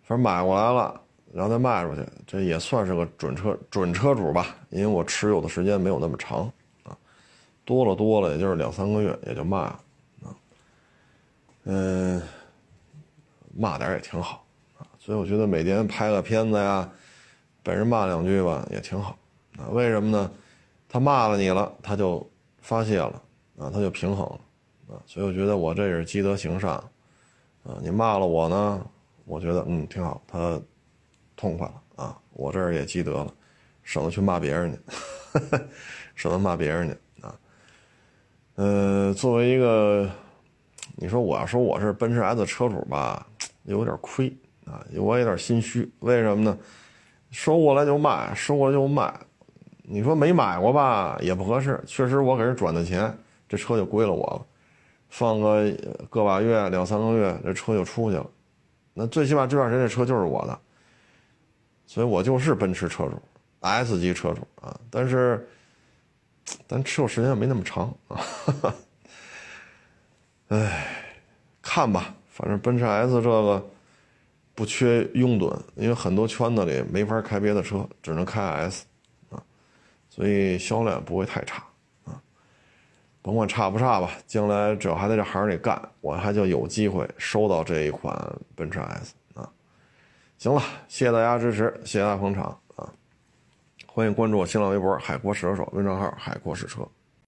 [0.01, 0.99] 反正买过来了，
[1.31, 6.51] 然后再卖出去，这也算是个准车准车主吧，因为我持有的时间没有那么长，
[6.83, 6.97] 啊，
[7.63, 9.79] 多了多了也就是两三个月也就卖了，
[10.23, 10.33] 啊，
[11.65, 12.19] 嗯，
[13.55, 14.43] 骂点也挺好，
[14.79, 16.89] 啊，所以我觉得每天拍个片子呀。
[17.63, 19.17] 被人骂两句吧，也挺好，
[19.57, 20.31] 啊，为什么呢？
[20.87, 22.25] 他骂了你了，他就
[22.61, 23.21] 发泄了，
[23.59, 24.39] 啊，他就平衡了，
[24.87, 26.71] 啊，所以我觉得我这也是积德行善，
[27.63, 28.85] 啊，你骂了我呢，
[29.25, 30.59] 我觉得嗯挺好，他
[31.35, 33.33] 痛快了，啊，我这儿也积德了，
[33.83, 34.79] 省得去骂别人去，
[36.15, 37.39] 省得骂别人去，啊，
[38.55, 40.09] 呃，作为一个，
[40.95, 43.27] 你说我要说我是奔驰 S 车主吧，
[43.63, 44.33] 有点亏，
[44.65, 46.57] 啊，我有点心虚，为什么呢？
[47.29, 49.13] 收过来就卖，收过来就卖。
[49.89, 51.81] 你说没买过吧，也不合适。
[51.85, 53.13] 确实，我给人转的钱，
[53.49, 54.45] 这车就归了我了。
[55.09, 55.71] 放个
[56.09, 58.29] 个把月、两三个月，这车就出去了。
[58.93, 60.59] 那最起码这段时间这车就是我的，
[61.85, 63.21] 所以我就是奔驰车主
[63.61, 64.79] ，S 级车主啊。
[64.89, 65.47] 但是，
[66.67, 68.75] 咱持有时间没那么长啊。
[70.49, 70.87] 哎，
[71.61, 73.65] 看吧，反正奔驰 S 这个。
[74.57, 78.85] 不缺拥趸，因为很多圈子里没法开别的车，只能开 S，
[79.29, 79.37] 啊，
[80.09, 81.63] 所以销量不会太差，
[83.27, 88.17] 甭管差不差吧，将来只要还在这行里干，我还就有机会收到这一款
[88.55, 89.51] 奔驰 S，啊，
[90.37, 92.89] 行了，谢谢大家支持，谢谢大家捧场，啊，
[93.85, 96.87] 欢迎关注我新浪微博海阔试车手微账号海阔试车。